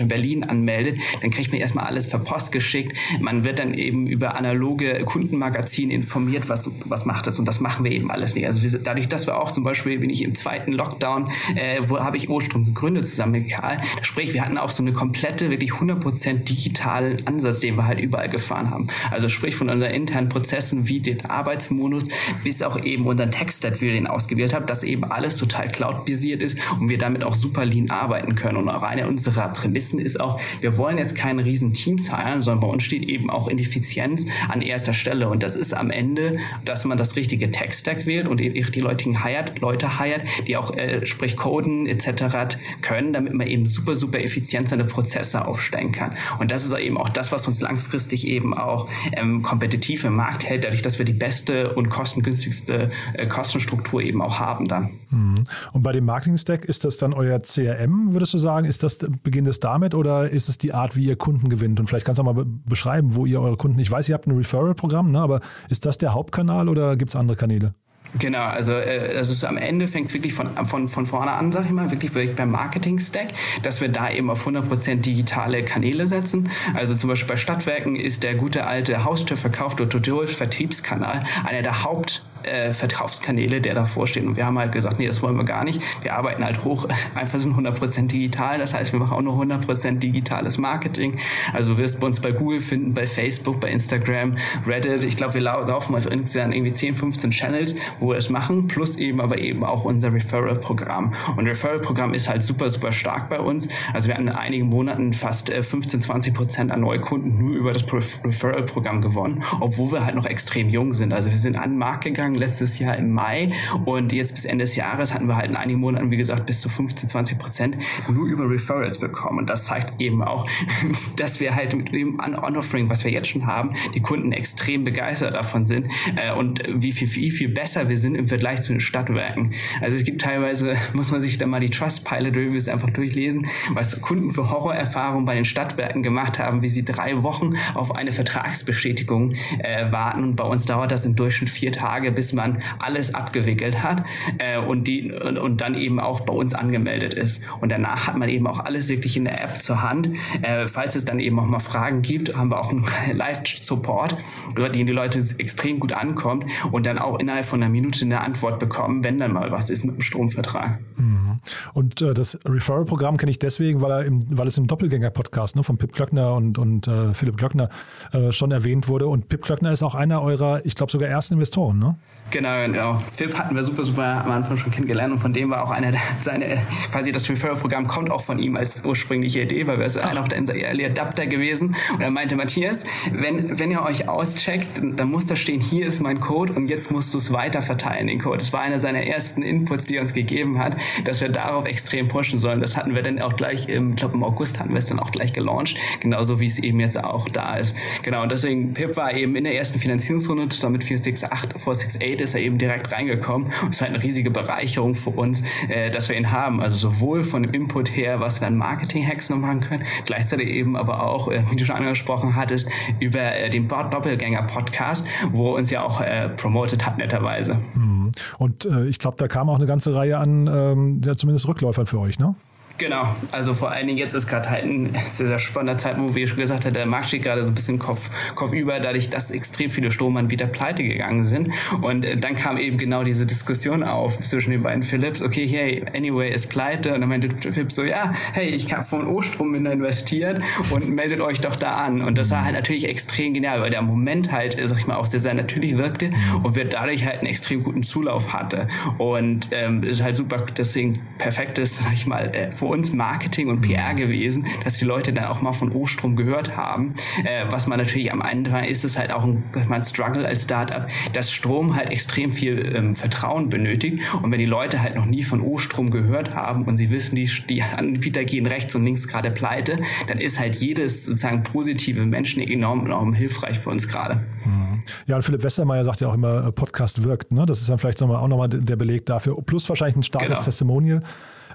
in 0.00 0.08
Berlin, 0.08 0.44
anmeldet, 0.44 0.98
dann 1.20 1.30
kriegt 1.30 1.50
man 1.50 1.60
erstmal 1.60 1.86
alles 1.86 2.08
per 2.08 2.18
Post 2.20 2.52
geschickt. 2.52 2.96
Man 3.20 3.44
wird 3.44 3.58
dann 3.58 3.74
eben 3.74 4.06
über 4.06 4.36
analoge 4.36 5.04
Kundenmagazine 5.04 5.92
informiert, 5.92 6.48
was, 6.48 6.70
was 6.84 7.04
macht 7.04 7.26
das. 7.26 7.38
Und 7.38 7.46
das 7.46 7.60
machen 7.60 7.84
wir 7.84 7.92
eben 7.92 8.10
alles 8.10 8.34
nicht. 8.34 8.46
Also 8.46 8.62
wir, 8.62 8.78
dadurch, 8.78 9.08
dass 9.08 9.26
wir 9.26 9.36
auch 9.36 9.50
zum 9.50 9.64
Beispiel, 9.64 9.98
bin 9.98 10.10
ich 10.10 10.22
im 10.22 10.34
zweiten 10.34 10.72
Lockdown, 10.72 11.30
äh, 11.56 11.80
wo 11.88 11.98
habe 11.98 12.16
ich 12.16 12.28
Ostrom 12.28 12.66
gegründet 12.66 13.06
zusammen 13.06 13.32
mit 13.32 13.50
Karl. 13.50 13.78
Sprich, 14.02 14.32
wir 14.32 14.44
hatten 14.44 14.58
auch 14.58 14.70
so 14.70 14.82
eine 14.82 14.92
komplette, 14.92 15.50
wirklich 15.50 15.72
100% 15.72 16.44
digitalen 16.44 17.26
Ansatz, 17.26 17.60
den 17.60 17.79
wir 17.80 17.86
halt 17.86 18.00
überall 18.00 18.28
gefahren 18.28 18.70
haben. 18.70 18.86
Also 19.10 19.28
sprich 19.28 19.56
von 19.56 19.68
unseren 19.68 19.90
internen 19.90 20.28
Prozessen 20.28 20.88
wie 20.88 21.00
den 21.00 21.24
Arbeitsmodus 21.24 22.04
bis 22.44 22.62
auch 22.62 22.78
eben 22.82 23.06
unseren 23.06 23.30
Text-Stat, 23.30 23.80
wie 23.80 23.86
wir 23.86 23.92
den 23.92 24.06
ausgewählt 24.06 24.54
haben, 24.54 24.66
dass 24.66 24.82
eben 24.82 25.04
alles 25.04 25.36
total 25.36 25.68
cloud-basiert 25.68 26.40
ist 26.40 26.58
und 26.78 26.88
wir 26.88 26.98
damit 26.98 27.24
auch 27.24 27.34
super 27.34 27.64
lean 27.64 27.90
arbeiten 27.90 28.34
können. 28.34 28.56
Und 28.58 28.68
auch 28.68 28.82
eine 28.82 29.08
unserer 29.08 29.48
Prämissen 29.48 29.98
ist 29.98 30.20
auch, 30.20 30.40
wir 30.60 30.76
wollen 30.76 30.98
jetzt 30.98 31.16
keine 31.16 31.44
riesen 31.44 31.72
Teams 31.72 32.12
heilen, 32.12 32.42
sondern 32.42 32.60
bei 32.60 32.68
uns 32.68 32.84
steht 32.84 33.02
eben 33.02 33.30
auch 33.30 33.48
Ineffizienz 33.48 34.26
an 34.48 34.62
erster 34.62 34.94
Stelle. 34.94 35.28
Und 35.28 35.42
das 35.42 35.56
ist 35.56 35.74
am 35.74 35.90
Ende, 35.90 36.38
dass 36.64 36.84
man 36.84 36.98
das 36.98 37.16
richtige 37.16 37.50
Tech-Stack 37.50 38.06
wählt 38.06 38.28
und 38.28 38.38
die 38.38 38.80
Leute 38.80 39.10
hired, 39.24 39.58
Leute 39.60 39.98
hired, 39.98 40.22
die 40.46 40.56
auch 40.56 40.76
äh, 40.76 41.06
sprich 41.06 41.36
coden 41.36 41.86
etc. 41.86 42.56
können, 42.82 43.12
damit 43.12 43.34
man 43.34 43.46
eben 43.46 43.66
super, 43.66 43.96
super 43.96 44.20
effizient 44.20 44.68
seine 44.68 44.84
Prozesse 44.84 45.44
aufstellen 45.44 45.92
kann. 45.92 46.16
Und 46.38 46.50
das 46.50 46.64
ist 46.64 46.76
eben 46.76 46.96
auch 46.98 47.08
das, 47.08 47.32
was 47.32 47.46
uns 47.46 47.60
langfristig 47.70 48.26
eben 48.26 48.52
auch 48.52 48.88
ähm, 49.12 49.42
kompetitiv 49.42 50.04
im 50.04 50.16
Markt 50.16 50.44
hält, 50.44 50.64
dadurch, 50.64 50.82
dass 50.82 50.98
wir 50.98 51.04
die 51.04 51.12
beste 51.12 51.74
und 51.74 51.88
kostengünstigste 51.88 52.90
äh, 53.14 53.26
Kostenstruktur 53.26 54.02
eben 54.02 54.20
auch 54.22 54.38
haben 54.38 54.66
dann. 54.66 54.90
Mhm. 55.10 55.44
Und 55.72 55.82
bei 55.82 55.92
dem 55.92 56.04
Marketing-Stack 56.04 56.64
ist 56.64 56.84
das 56.84 56.96
dann 56.96 57.12
euer 57.12 57.40
CRM, 57.40 58.12
würdest 58.12 58.34
du 58.34 58.38
sagen? 58.38 58.66
Ist 58.66 58.82
das, 58.82 58.98
beginnt 59.22 59.46
es 59.48 59.60
damit 59.60 59.94
oder 59.94 60.30
ist 60.30 60.48
es 60.48 60.58
die 60.58 60.74
Art, 60.74 60.96
wie 60.96 61.04
ihr 61.04 61.16
Kunden 61.16 61.48
gewinnt? 61.48 61.78
Und 61.78 61.86
vielleicht 61.86 62.06
kannst 62.06 62.18
du 62.18 62.24
mal 62.24 62.44
beschreiben, 62.44 63.14
wo 63.14 63.24
ihr 63.24 63.40
eure 63.40 63.56
Kunden, 63.56 63.78
ich 63.78 63.90
weiß, 63.90 64.08
ihr 64.08 64.14
habt 64.14 64.26
ein 64.26 64.36
Referral-Programm, 64.36 65.12
ne, 65.12 65.20
aber 65.20 65.40
ist 65.68 65.86
das 65.86 65.98
der 65.98 66.12
Hauptkanal 66.12 66.68
oder 66.68 66.96
gibt 66.96 67.10
es 67.10 67.16
andere 67.16 67.36
Kanäle? 67.36 67.74
Genau, 68.18 68.44
also 68.44 68.72
äh, 68.72 69.14
das 69.14 69.28
ist 69.28 69.44
am 69.44 69.56
Ende 69.56 69.86
fängt 69.86 70.06
es 70.06 70.14
wirklich 70.14 70.34
von, 70.34 70.48
von, 70.66 70.88
von 70.88 71.06
vorne 71.06 71.32
an, 71.32 71.52
sag 71.52 71.66
ich 71.66 71.70
mal, 71.70 71.90
wirklich, 71.90 72.14
wirklich 72.14 72.36
beim 72.36 72.50
Marketing-Stack, 72.50 73.28
dass 73.62 73.80
wir 73.80 73.88
da 73.88 74.10
eben 74.10 74.30
auf 74.30 74.46
100% 74.46 74.96
digitale 74.96 75.62
Kanäle 75.64 76.08
setzen. 76.08 76.50
Also 76.74 76.94
zum 76.94 77.08
Beispiel 77.08 77.28
bei 77.28 77.36
Stadtwerken 77.36 77.96
ist 77.96 78.22
der 78.22 78.34
gute 78.34 78.66
alte 78.66 79.04
Haustürverkauf 79.04 79.78
oder 79.80 80.26
Vertriebskanal 80.26 81.20
einer 81.44 81.62
der 81.62 81.84
Haupt 81.84 82.24
äh, 82.44 82.72
Verkaufskanäle, 82.74 83.60
der 83.60 83.74
davor 83.74 84.06
steht. 84.06 84.24
Und 84.24 84.36
wir 84.36 84.46
haben 84.46 84.58
halt 84.58 84.72
gesagt, 84.72 84.98
nee, 84.98 85.06
das 85.06 85.22
wollen 85.22 85.36
wir 85.36 85.44
gar 85.44 85.64
nicht. 85.64 85.80
Wir 86.02 86.14
arbeiten 86.14 86.44
halt 86.44 86.64
hoch, 86.64 86.86
einfach 87.14 87.38
sind 87.38 87.56
100% 87.56 88.08
digital. 88.08 88.58
Das 88.58 88.74
heißt, 88.74 88.92
wir 88.92 89.00
machen 89.00 89.12
auch 89.12 89.22
nur 89.22 89.42
100% 89.42 89.98
digitales 89.98 90.58
Marketing. 90.58 91.18
Also 91.52 91.78
wirst 91.78 92.02
du 92.02 92.06
uns 92.06 92.20
bei 92.20 92.32
Google 92.32 92.60
finden, 92.60 92.94
bei 92.94 93.06
Facebook, 93.06 93.60
bei 93.60 93.70
Instagram, 93.70 94.36
Reddit. 94.66 95.04
Ich 95.04 95.16
glaube, 95.16 95.34
wir 95.34 95.42
laufen 95.42 95.94
auf 95.94 96.06
insgesamt 96.06 96.54
irgendwie 96.54 96.72
10, 96.72 96.96
15 96.96 97.30
Channels, 97.30 97.74
wo 97.98 98.10
wir 98.10 98.16
es 98.16 98.30
machen, 98.30 98.68
plus 98.68 98.96
eben 98.96 99.20
aber 99.20 99.38
eben 99.38 99.64
auch 99.64 99.84
unser 99.84 100.12
Referral-Programm. 100.12 101.14
Und 101.36 101.46
Referral-Programm 101.46 102.14
ist 102.14 102.28
halt 102.28 102.42
super, 102.42 102.68
super 102.68 102.92
stark 102.92 103.28
bei 103.28 103.40
uns. 103.40 103.68
Also 103.92 104.08
wir 104.08 104.14
hatten 104.14 104.28
in 104.28 104.34
einigen 104.34 104.68
Monaten 104.68 105.12
fast 105.12 105.50
15, 105.50 106.00
äh, 106.00 106.02
20 106.02 106.34
Prozent 106.34 106.72
an 106.72 106.80
Neukunden 106.80 107.38
nur 107.38 107.54
über 107.54 107.72
das 107.72 107.84
Referral-Programm 107.92 109.02
gewonnen, 109.02 109.42
obwohl 109.60 109.92
wir 109.92 110.04
halt 110.04 110.14
noch 110.14 110.26
extrem 110.26 110.68
jung 110.68 110.92
sind. 110.92 111.12
Also 111.12 111.30
wir 111.30 111.38
sind 111.38 111.56
an 111.56 111.70
den 111.70 111.78
Markt 111.78 112.04
gegangen, 112.04 112.29
angefangen 112.30 112.34
letztes 112.34 112.78
Jahr 112.78 112.96
im 112.96 113.10
Mai 113.10 113.52
und 113.84 114.12
jetzt 114.12 114.34
bis 114.34 114.44
Ende 114.44 114.64
des 114.64 114.76
Jahres 114.76 115.12
hatten 115.12 115.26
wir 115.26 115.36
halt 115.36 115.50
in 115.50 115.56
einigen 115.56 115.80
Monaten, 115.80 116.10
wie 116.10 116.16
gesagt, 116.16 116.46
bis 116.46 116.60
zu 116.60 116.68
15, 116.68 117.08
20 117.08 117.38
Prozent 117.38 117.76
nur 118.12 118.26
über 118.26 118.48
Referrals 118.48 118.98
bekommen. 118.98 119.38
Und 119.38 119.50
das 119.50 119.66
zeigt 119.66 120.00
eben 120.00 120.22
auch, 120.22 120.46
dass 121.16 121.40
wir 121.40 121.54
halt 121.54 121.76
mit 121.76 121.92
dem 121.92 122.20
On-Offering, 122.20 122.88
was 122.88 123.04
wir 123.04 123.12
jetzt 123.12 123.28
schon 123.28 123.46
haben, 123.46 123.74
die 123.94 124.00
Kunden 124.00 124.32
extrem 124.32 124.84
begeistert 124.84 125.34
davon 125.34 125.66
sind 125.66 125.88
äh, 126.16 126.32
und 126.32 126.62
wie 126.68 126.92
viel, 126.92 127.08
viel, 127.08 127.30
viel 127.30 127.48
besser 127.48 127.88
wir 127.88 127.98
sind 127.98 128.14
im 128.14 128.28
Vergleich 128.28 128.62
zu 128.62 128.72
den 128.72 128.80
Stadtwerken. 128.80 129.52
Also 129.80 129.96
es 129.96 130.04
gibt 130.04 130.20
teilweise, 130.20 130.74
muss 130.92 131.10
man 131.10 131.20
sich 131.20 131.38
da 131.38 131.46
mal 131.46 131.60
die 131.60 131.70
Trustpilot 131.70 132.36
Reviews 132.36 132.68
einfach 132.68 132.90
durchlesen, 132.90 133.46
was 133.72 134.00
Kunden 134.00 134.32
für 134.32 134.50
Horrorerfahrungen 134.50 135.24
bei 135.24 135.34
den 135.34 135.44
Stadtwerken 135.44 136.02
gemacht 136.02 136.38
haben, 136.38 136.62
wie 136.62 136.68
sie 136.68 136.84
drei 136.84 137.22
Wochen 137.22 137.54
auf 137.74 137.94
eine 137.94 138.12
Vertragsbestätigung 138.12 139.34
äh, 139.58 139.90
warten. 139.90 140.36
Bei 140.36 140.44
uns 140.44 140.64
dauert 140.64 140.92
das 140.92 141.04
im 141.04 141.16
Durchschnitt 141.16 141.50
vier 141.50 141.72
Tage, 141.72 142.12
bis 142.20 142.34
man 142.34 142.58
alles 142.78 143.14
abgewickelt 143.14 143.82
hat 143.82 144.04
äh, 144.36 144.58
und, 144.58 144.86
die, 144.86 145.10
und, 145.10 145.38
und, 145.38 145.62
dann 145.62 145.74
eben 145.74 145.98
auch 145.98 146.20
bei 146.20 146.34
uns 146.34 146.52
angemeldet 146.52 147.14
ist. 147.14 147.42
Und 147.62 147.72
danach 147.72 148.08
hat 148.08 148.18
man 148.18 148.28
eben 148.28 148.46
auch 148.46 148.58
alles 148.58 148.90
wirklich 148.90 149.16
in 149.16 149.24
der 149.24 149.42
App 149.42 149.62
zur 149.62 149.80
Hand. 149.80 150.10
Äh, 150.42 150.68
falls 150.68 150.96
es 150.96 151.06
dann 151.06 151.18
eben 151.18 151.38
auch 151.38 151.46
mal 151.46 151.60
Fragen 151.60 152.02
gibt, 152.02 152.36
haben 152.36 152.50
wir 152.50 152.60
auch 152.60 152.68
einen 152.68 152.84
Live-Support, 153.14 154.18
über 154.54 154.68
den 154.68 154.86
die 154.86 154.92
Leute 154.92 155.24
extrem 155.38 155.80
gut 155.80 155.94
ankommt 155.94 156.44
und 156.70 156.84
dann 156.84 156.98
auch 156.98 157.18
innerhalb 157.18 157.46
von 157.46 157.62
einer 157.62 157.72
Minute 157.72 158.04
eine 158.04 158.20
Antwort 158.20 158.58
bekommen, 158.58 159.02
wenn 159.02 159.18
dann 159.18 159.32
mal 159.32 159.50
was 159.50 159.70
ist 159.70 159.86
mit 159.86 159.94
dem 159.94 160.02
Stromvertrag. 160.02 160.78
Mhm. 160.98 161.40
Und 161.72 162.02
äh, 162.02 162.12
das 162.12 162.38
Referral-Programm 162.44 163.16
kenne 163.16 163.30
ich 163.30 163.38
deswegen, 163.38 163.80
weil, 163.80 163.92
er 163.92 164.04
im, 164.04 164.26
weil 164.36 164.46
es 164.46 164.58
im 164.58 164.66
Doppelgänger-Podcast 164.66 165.56
ne, 165.56 165.62
von 165.62 165.78
Pip 165.78 165.94
Klöckner 165.94 166.34
und, 166.34 166.58
und 166.58 166.86
äh, 166.86 167.14
Philipp 167.14 167.38
Klöckner 167.38 167.70
äh, 168.12 168.30
schon 168.30 168.50
erwähnt 168.50 168.88
wurde. 168.88 169.06
Und 169.06 169.28
Pip 169.28 169.40
Klöckner 169.40 169.72
ist 169.72 169.82
auch 169.82 169.94
einer 169.94 170.20
eurer, 170.20 170.60
ich 170.66 170.74
glaube 170.74 170.92
sogar 170.92 171.08
ersten 171.08 171.34
Investoren, 171.34 171.78
ne? 171.78 171.96
Genau, 172.30 172.64
genau. 172.64 173.02
Philipp 173.16 173.36
hatten 173.36 173.56
wir 173.56 173.64
super, 173.64 173.82
super 173.82 174.24
am 174.24 174.30
Anfang 174.30 174.56
schon 174.56 174.70
kennengelernt 174.70 175.12
und 175.12 175.18
von 175.18 175.32
dem 175.32 175.50
war 175.50 175.64
auch 175.64 175.72
einer 175.72 175.90
der, 175.90 176.00
seine, 176.24 176.62
quasi 176.92 177.10
das 177.10 177.28
Referral-Programm 177.28 177.88
kommt 177.88 178.10
auch 178.10 178.22
von 178.22 178.38
ihm 178.38 178.56
als 178.56 178.84
ursprüngliche 178.84 179.42
Idee, 179.42 179.66
weil 179.66 179.78
wir 179.78 179.86
es 179.86 179.96
einer 179.96 180.22
der 180.28 180.54
Early 180.54 180.86
Adapter 180.86 181.26
gewesen. 181.26 181.74
Und 181.92 182.00
er 182.00 182.10
meinte, 182.10 182.36
Matthias, 182.36 182.84
wenn, 183.10 183.58
wenn 183.58 183.72
ihr 183.72 183.82
euch 183.82 184.08
auscheckt, 184.08 184.68
dann 184.80 185.10
muss 185.10 185.26
da 185.26 185.34
stehen, 185.34 185.60
hier 185.60 185.86
ist 185.86 186.00
mein 186.00 186.20
Code 186.20 186.52
und 186.52 186.68
jetzt 186.68 186.92
musst 186.92 187.14
du 187.14 187.18
es 187.18 187.32
weiter 187.32 187.62
verteilen, 187.62 188.06
den 188.06 188.20
Code. 188.20 188.38
Das 188.38 188.52
war 188.52 188.60
einer 188.60 188.78
seiner 188.78 189.02
ersten 189.02 189.42
Inputs, 189.42 189.86
die 189.86 189.96
er 189.96 190.02
uns 190.02 190.14
gegeben 190.14 190.58
hat, 190.58 190.76
dass 191.04 191.20
wir 191.20 191.30
darauf 191.30 191.64
extrem 191.64 192.08
pushen 192.08 192.38
sollen. 192.38 192.60
Das 192.60 192.76
hatten 192.76 192.94
wir 192.94 193.02
dann 193.02 193.20
auch 193.20 193.34
gleich, 193.34 193.68
im, 193.68 193.90
ich 193.90 193.96
glaube 193.96 194.14
im 194.14 194.22
August 194.22 194.60
hatten 194.60 194.70
wir 194.70 194.78
es 194.78 194.86
dann 194.86 195.00
auch 195.00 195.10
gleich 195.10 195.32
gelauncht, 195.32 195.76
genauso 195.98 196.38
wie 196.38 196.46
es 196.46 196.60
eben 196.60 196.78
jetzt 196.78 197.02
auch 197.02 197.28
da 197.28 197.56
ist. 197.56 197.74
Genau, 198.02 198.22
und 198.22 198.30
deswegen, 198.30 198.72
Pip 198.72 198.96
war 198.96 199.12
eben 199.14 199.34
in 199.34 199.42
der 199.44 199.56
ersten 199.56 199.80
Finanzierungsrunde, 199.80 200.48
damit 200.60 200.84
468, 200.84 201.60
468 201.60 202.19
ist 202.24 202.34
er 202.34 202.40
eben 202.40 202.58
direkt 202.58 202.90
reingekommen. 202.92 203.48
Und 203.62 203.70
es 203.70 203.76
ist 203.76 203.82
halt 203.82 203.94
eine 203.94 204.02
riesige 204.02 204.30
Bereicherung 204.30 204.94
für 204.94 205.10
uns, 205.10 205.42
äh, 205.68 205.90
dass 205.90 206.08
wir 206.08 206.16
ihn 206.16 206.30
haben. 206.30 206.60
Also 206.60 206.76
sowohl 206.76 207.24
von 207.24 207.42
dem 207.42 207.52
Input 207.52 207.94
her, 207.94 208.20
was 208.20 208.40
wir 208.40 208.48
an 208.48 208.56
Marketing-Hacks 208.56 209.30
noch 209.30 209.38
machen 209.38 209.60
können, 209.60 209.84
gleichzeitig 210.04 210.48
eben 210.48 210.76
aber 210.76 211.02
auch, 211.02 211.28
äh, 211.28 211.42
wie 211.50 211.56
du 211.56 211.64
schon 211.64 211.76
angesprochen 211.76 212.36
hattest, 212.36 212.68
über 212.98 213.20
äh, 213.20 213.50
den 213.50 213.68
Doppelgänger-Podcast, 213.68 215.06
wo 215.30 215.54
uns 215.56 215.70
ja 215.70 215.82
auch 215.82 216.00
äh, 216.00 216.28
promotet 216.30 216.84
hat, 216.86 216.98
netterweise. 216.98 217.58
Mhm. 217.74 218.12
Und 218.38 218.64
äh, 218.66 218.86
ich 218.86 218.98
glaube, 218.98 219.16
da 219.16 219.28
kam 219.28 219.48
auch 219.48 219.56
eine 219.56 219.66
ganze 219.66 219.94
Reihe 219.94 220.18
an, 220.18 220.46
ähm, 220.52 221.00
ja, 221.04 221.14
zumindest 221.14 221.48
Rückläufern 221.48 221.86
für 221.86 222.00
euch, 222.00 222.18
ne? 222.18 222.34
Genau, 222.80 223.14
also 223.30 223.52
vor 223.52 223.70
allen 223.70 223.86
Dingen 223.88 223.98
jetzt 223.98 224.14
ist 224.14 224.26
gerade 224.26 224.48
halt 224.48 224.64
ein 224.64 224.94
sehr, 225.10 225.26
sehr 225.26 225.38
spannender 225.38 225.76
Zeitpunkt, 225.76 226.14
wie 226.14 226.22
ich 226.22 226.30
schon 226.30 226.38
gesagt 226.38 226.64
habe, 226.64 226.72
der 226.72 226.86
Markt 226.86 227.08
steht 227.08 227.22
gerade 227.22 227.44
so 227.44 227.50
ein 227.50 227.54
bisschen 227.54 227.78
Kopf, 227.78 228.08
Kopf 228.34 228.54
über, 228.54 228.80
dadurch, 228.80 229.10
dass 229.10 229.30
extrem 229.30 229.68
viele 229.68 229.92
Stromanbieter 229.92 230.46
pleite 230.46 230.82
gegangen 230.82 231.26
sind. 231.26 231.50
Und 231.82 232.06
äh, 232.06 232.16
dann 232.16 232.36
kam 232.36 232.56
eben 232.56 232.78
genau 232.78 233.04
diese 233.04 233.26
Diskussion 233.26 233.82
auf 233.82 234.18
zwischen 234.22 234.50
den 234.50 234.62
beiden 234.62 234.82
Philips, 234.82 235.20
okay, 235.20 235.46
hey, 235.46 235.84
Anyway 235.94 236.32
ist 236.32 236.48
pleite. 236.48 236.94
Und 236.94 237.00
dann 237.00 237.10
meinte 237.10 237.28
Philipp 237.52 237.70
so, 237.70 237.84
ja, 237.84 238.14
hey, 238.32 238.48
ich 238.48 238.72
habe 238.72 238.88
von 238.88 239.06
O-Strom 239.06 239.54
investiert 239.54 240.40
und 240.70 240.88
meldet 240.88 241.20
euch 241.20 241.42
doch 241.42 241.56
da 241.56 241.74
an. 241.74 242.00
Und 242.00 242.16
das 242.16 242.30
war 242.30 242.44
halt 242.44 242.54
natürlich 242.54 242.88
extrem 242.88 243.34
genial, 243.34 243.60
weil 243.60 243.70
der 243.70 243.82
Moment 243.82 244.32
halt, 244.32 244.56
sag 244.58 244.78
ich 244.78 244.86
mal, 244.86 244.96
auch 244.96 245.04
sehr, 245.04 245.20
sehr 245.20 245.34
natürlich 245.34 245.76
wirkte 245.76 246.08
und 246.42 246.56
wir 246.56 246.64
dadurch 246.64 247.04
halt 247.04 247.18
einen 247.18 247.26
extrem 247.26 247.62
guten 247.62 247.82
Zulauf 247.82 248.32
hatte. 248.32 248.68
Und 248.96 249.48
ähm, 249.52 249.82
ist 249.82 250.02
halt 250.02 250.16
super, 250.16 250.46
deswegen 250.56 251.00
perfektes, 251.18 251.76
sag 251.84 251.92
ich 251.92 252.06
mal, 252.06 252.34
äh, 252.34 252.50
uns 252.70 252.92
Marketing 252.92 253.48
und 253.48 253.60
PR 253.60 253.94
gewesen, 253.94 254.46
dass 254.64 254.78
die 254.78 254.84
Leute 254.84 255.12
dann 255.12 255.24
auch 255.24 255.42
mal 255.42 255.52
von 255.52 255.72
Ostrom 255.72 256.16
gehört 256.16 256.56
haben. 256.56 256.94
Äh, 257.24 257.46
was 257.50 257.66
man 257.66 257.78
natürlich 257.78 258.12
am 258.12 258.22
Ende 258.22 258.50
ist, 258.66 258.84
ist 258.84 258.98
halt 258.98 259.12
auch 259.12 259.24
ein, 259.24 259.42
ein 259.68 259.84
Struggle 259.84 260.26
als 260.26 260.44
Startup, 260.44 260.86
dass 261.12 261.32
Strom 261.32 261.76
halt 261.76 261.90
extrem 261.90 262.32
viel 262.32 262.74
ähm, 262.74 262.96
Vertrauen 262.96 263.48
benötigt. 263.48 264.00
Und 264.22 264.30
wenn 264.30 264.38
die 264.38 264.46
Leute 264.46 264.82
halt 264.82 264.94
noch 264.94 265.06
nie 265.06 265.22
von 265.22 265.40
Ostrom 265.40 265.90
gehört 265.90 266.34
haben 266.34 266.64
und 266.64 266.76
sie 266.76 266.90
wissen, 266.90 267.16
die, 267.16 267.30
die 267.48 267.62
Anbieter 267.62 268.24
gehen 268.24 268.46
rechts 268.46 268.74
und 268.74 268.84
links 268.84 269.08
gerade 269.08 269.30
pleite, 269.30 269.78
dann 270.08 270.18
ist 270.18 270.38
halt 270.38 270.56
jedes 270.56 271.04
sozusagen 271.04 271.42
positive 271.42 272.04
Menschen 272.06 272.42
enorm, 272.42 272.86
enorm 272.86 273.14
hilfreich 273.14 273.58
für 273.60 273.70
uns 273.70 273.88
gerade. 273.88 274.24
Mhm. 274.44 274.70
Ja, 275.06 275.16
und 275.16 275.22
Philipp 275.22 275.42
Westermeier 275.42 275.84
sagt 275.84 276.00
ja 276.00 276.08
auch 276.08 276.14
immer, 276.14 276.46
äh, 276.46 276.52
Podcast 276.52 277.04
wirkt. 277.04 277.32
Ne? 277.32 277.46
Das 277.46 277.60
ist 277.60 277.70
dann 277.70 277.78
vielleicht 277.78 278.02
auch 278.02 278.28
nochmal 278.28 278.48
der 278.48 278.76
Beleg 278.76 279.06
dafür. 279.06 279.36
Plus 279.42 279.68
wahrscheinlich 279.68 279.96
ein 279.96 280.02
starkes 280.02 280.28
genau. 280.28 280.44
Testimonial. 280.44 281.02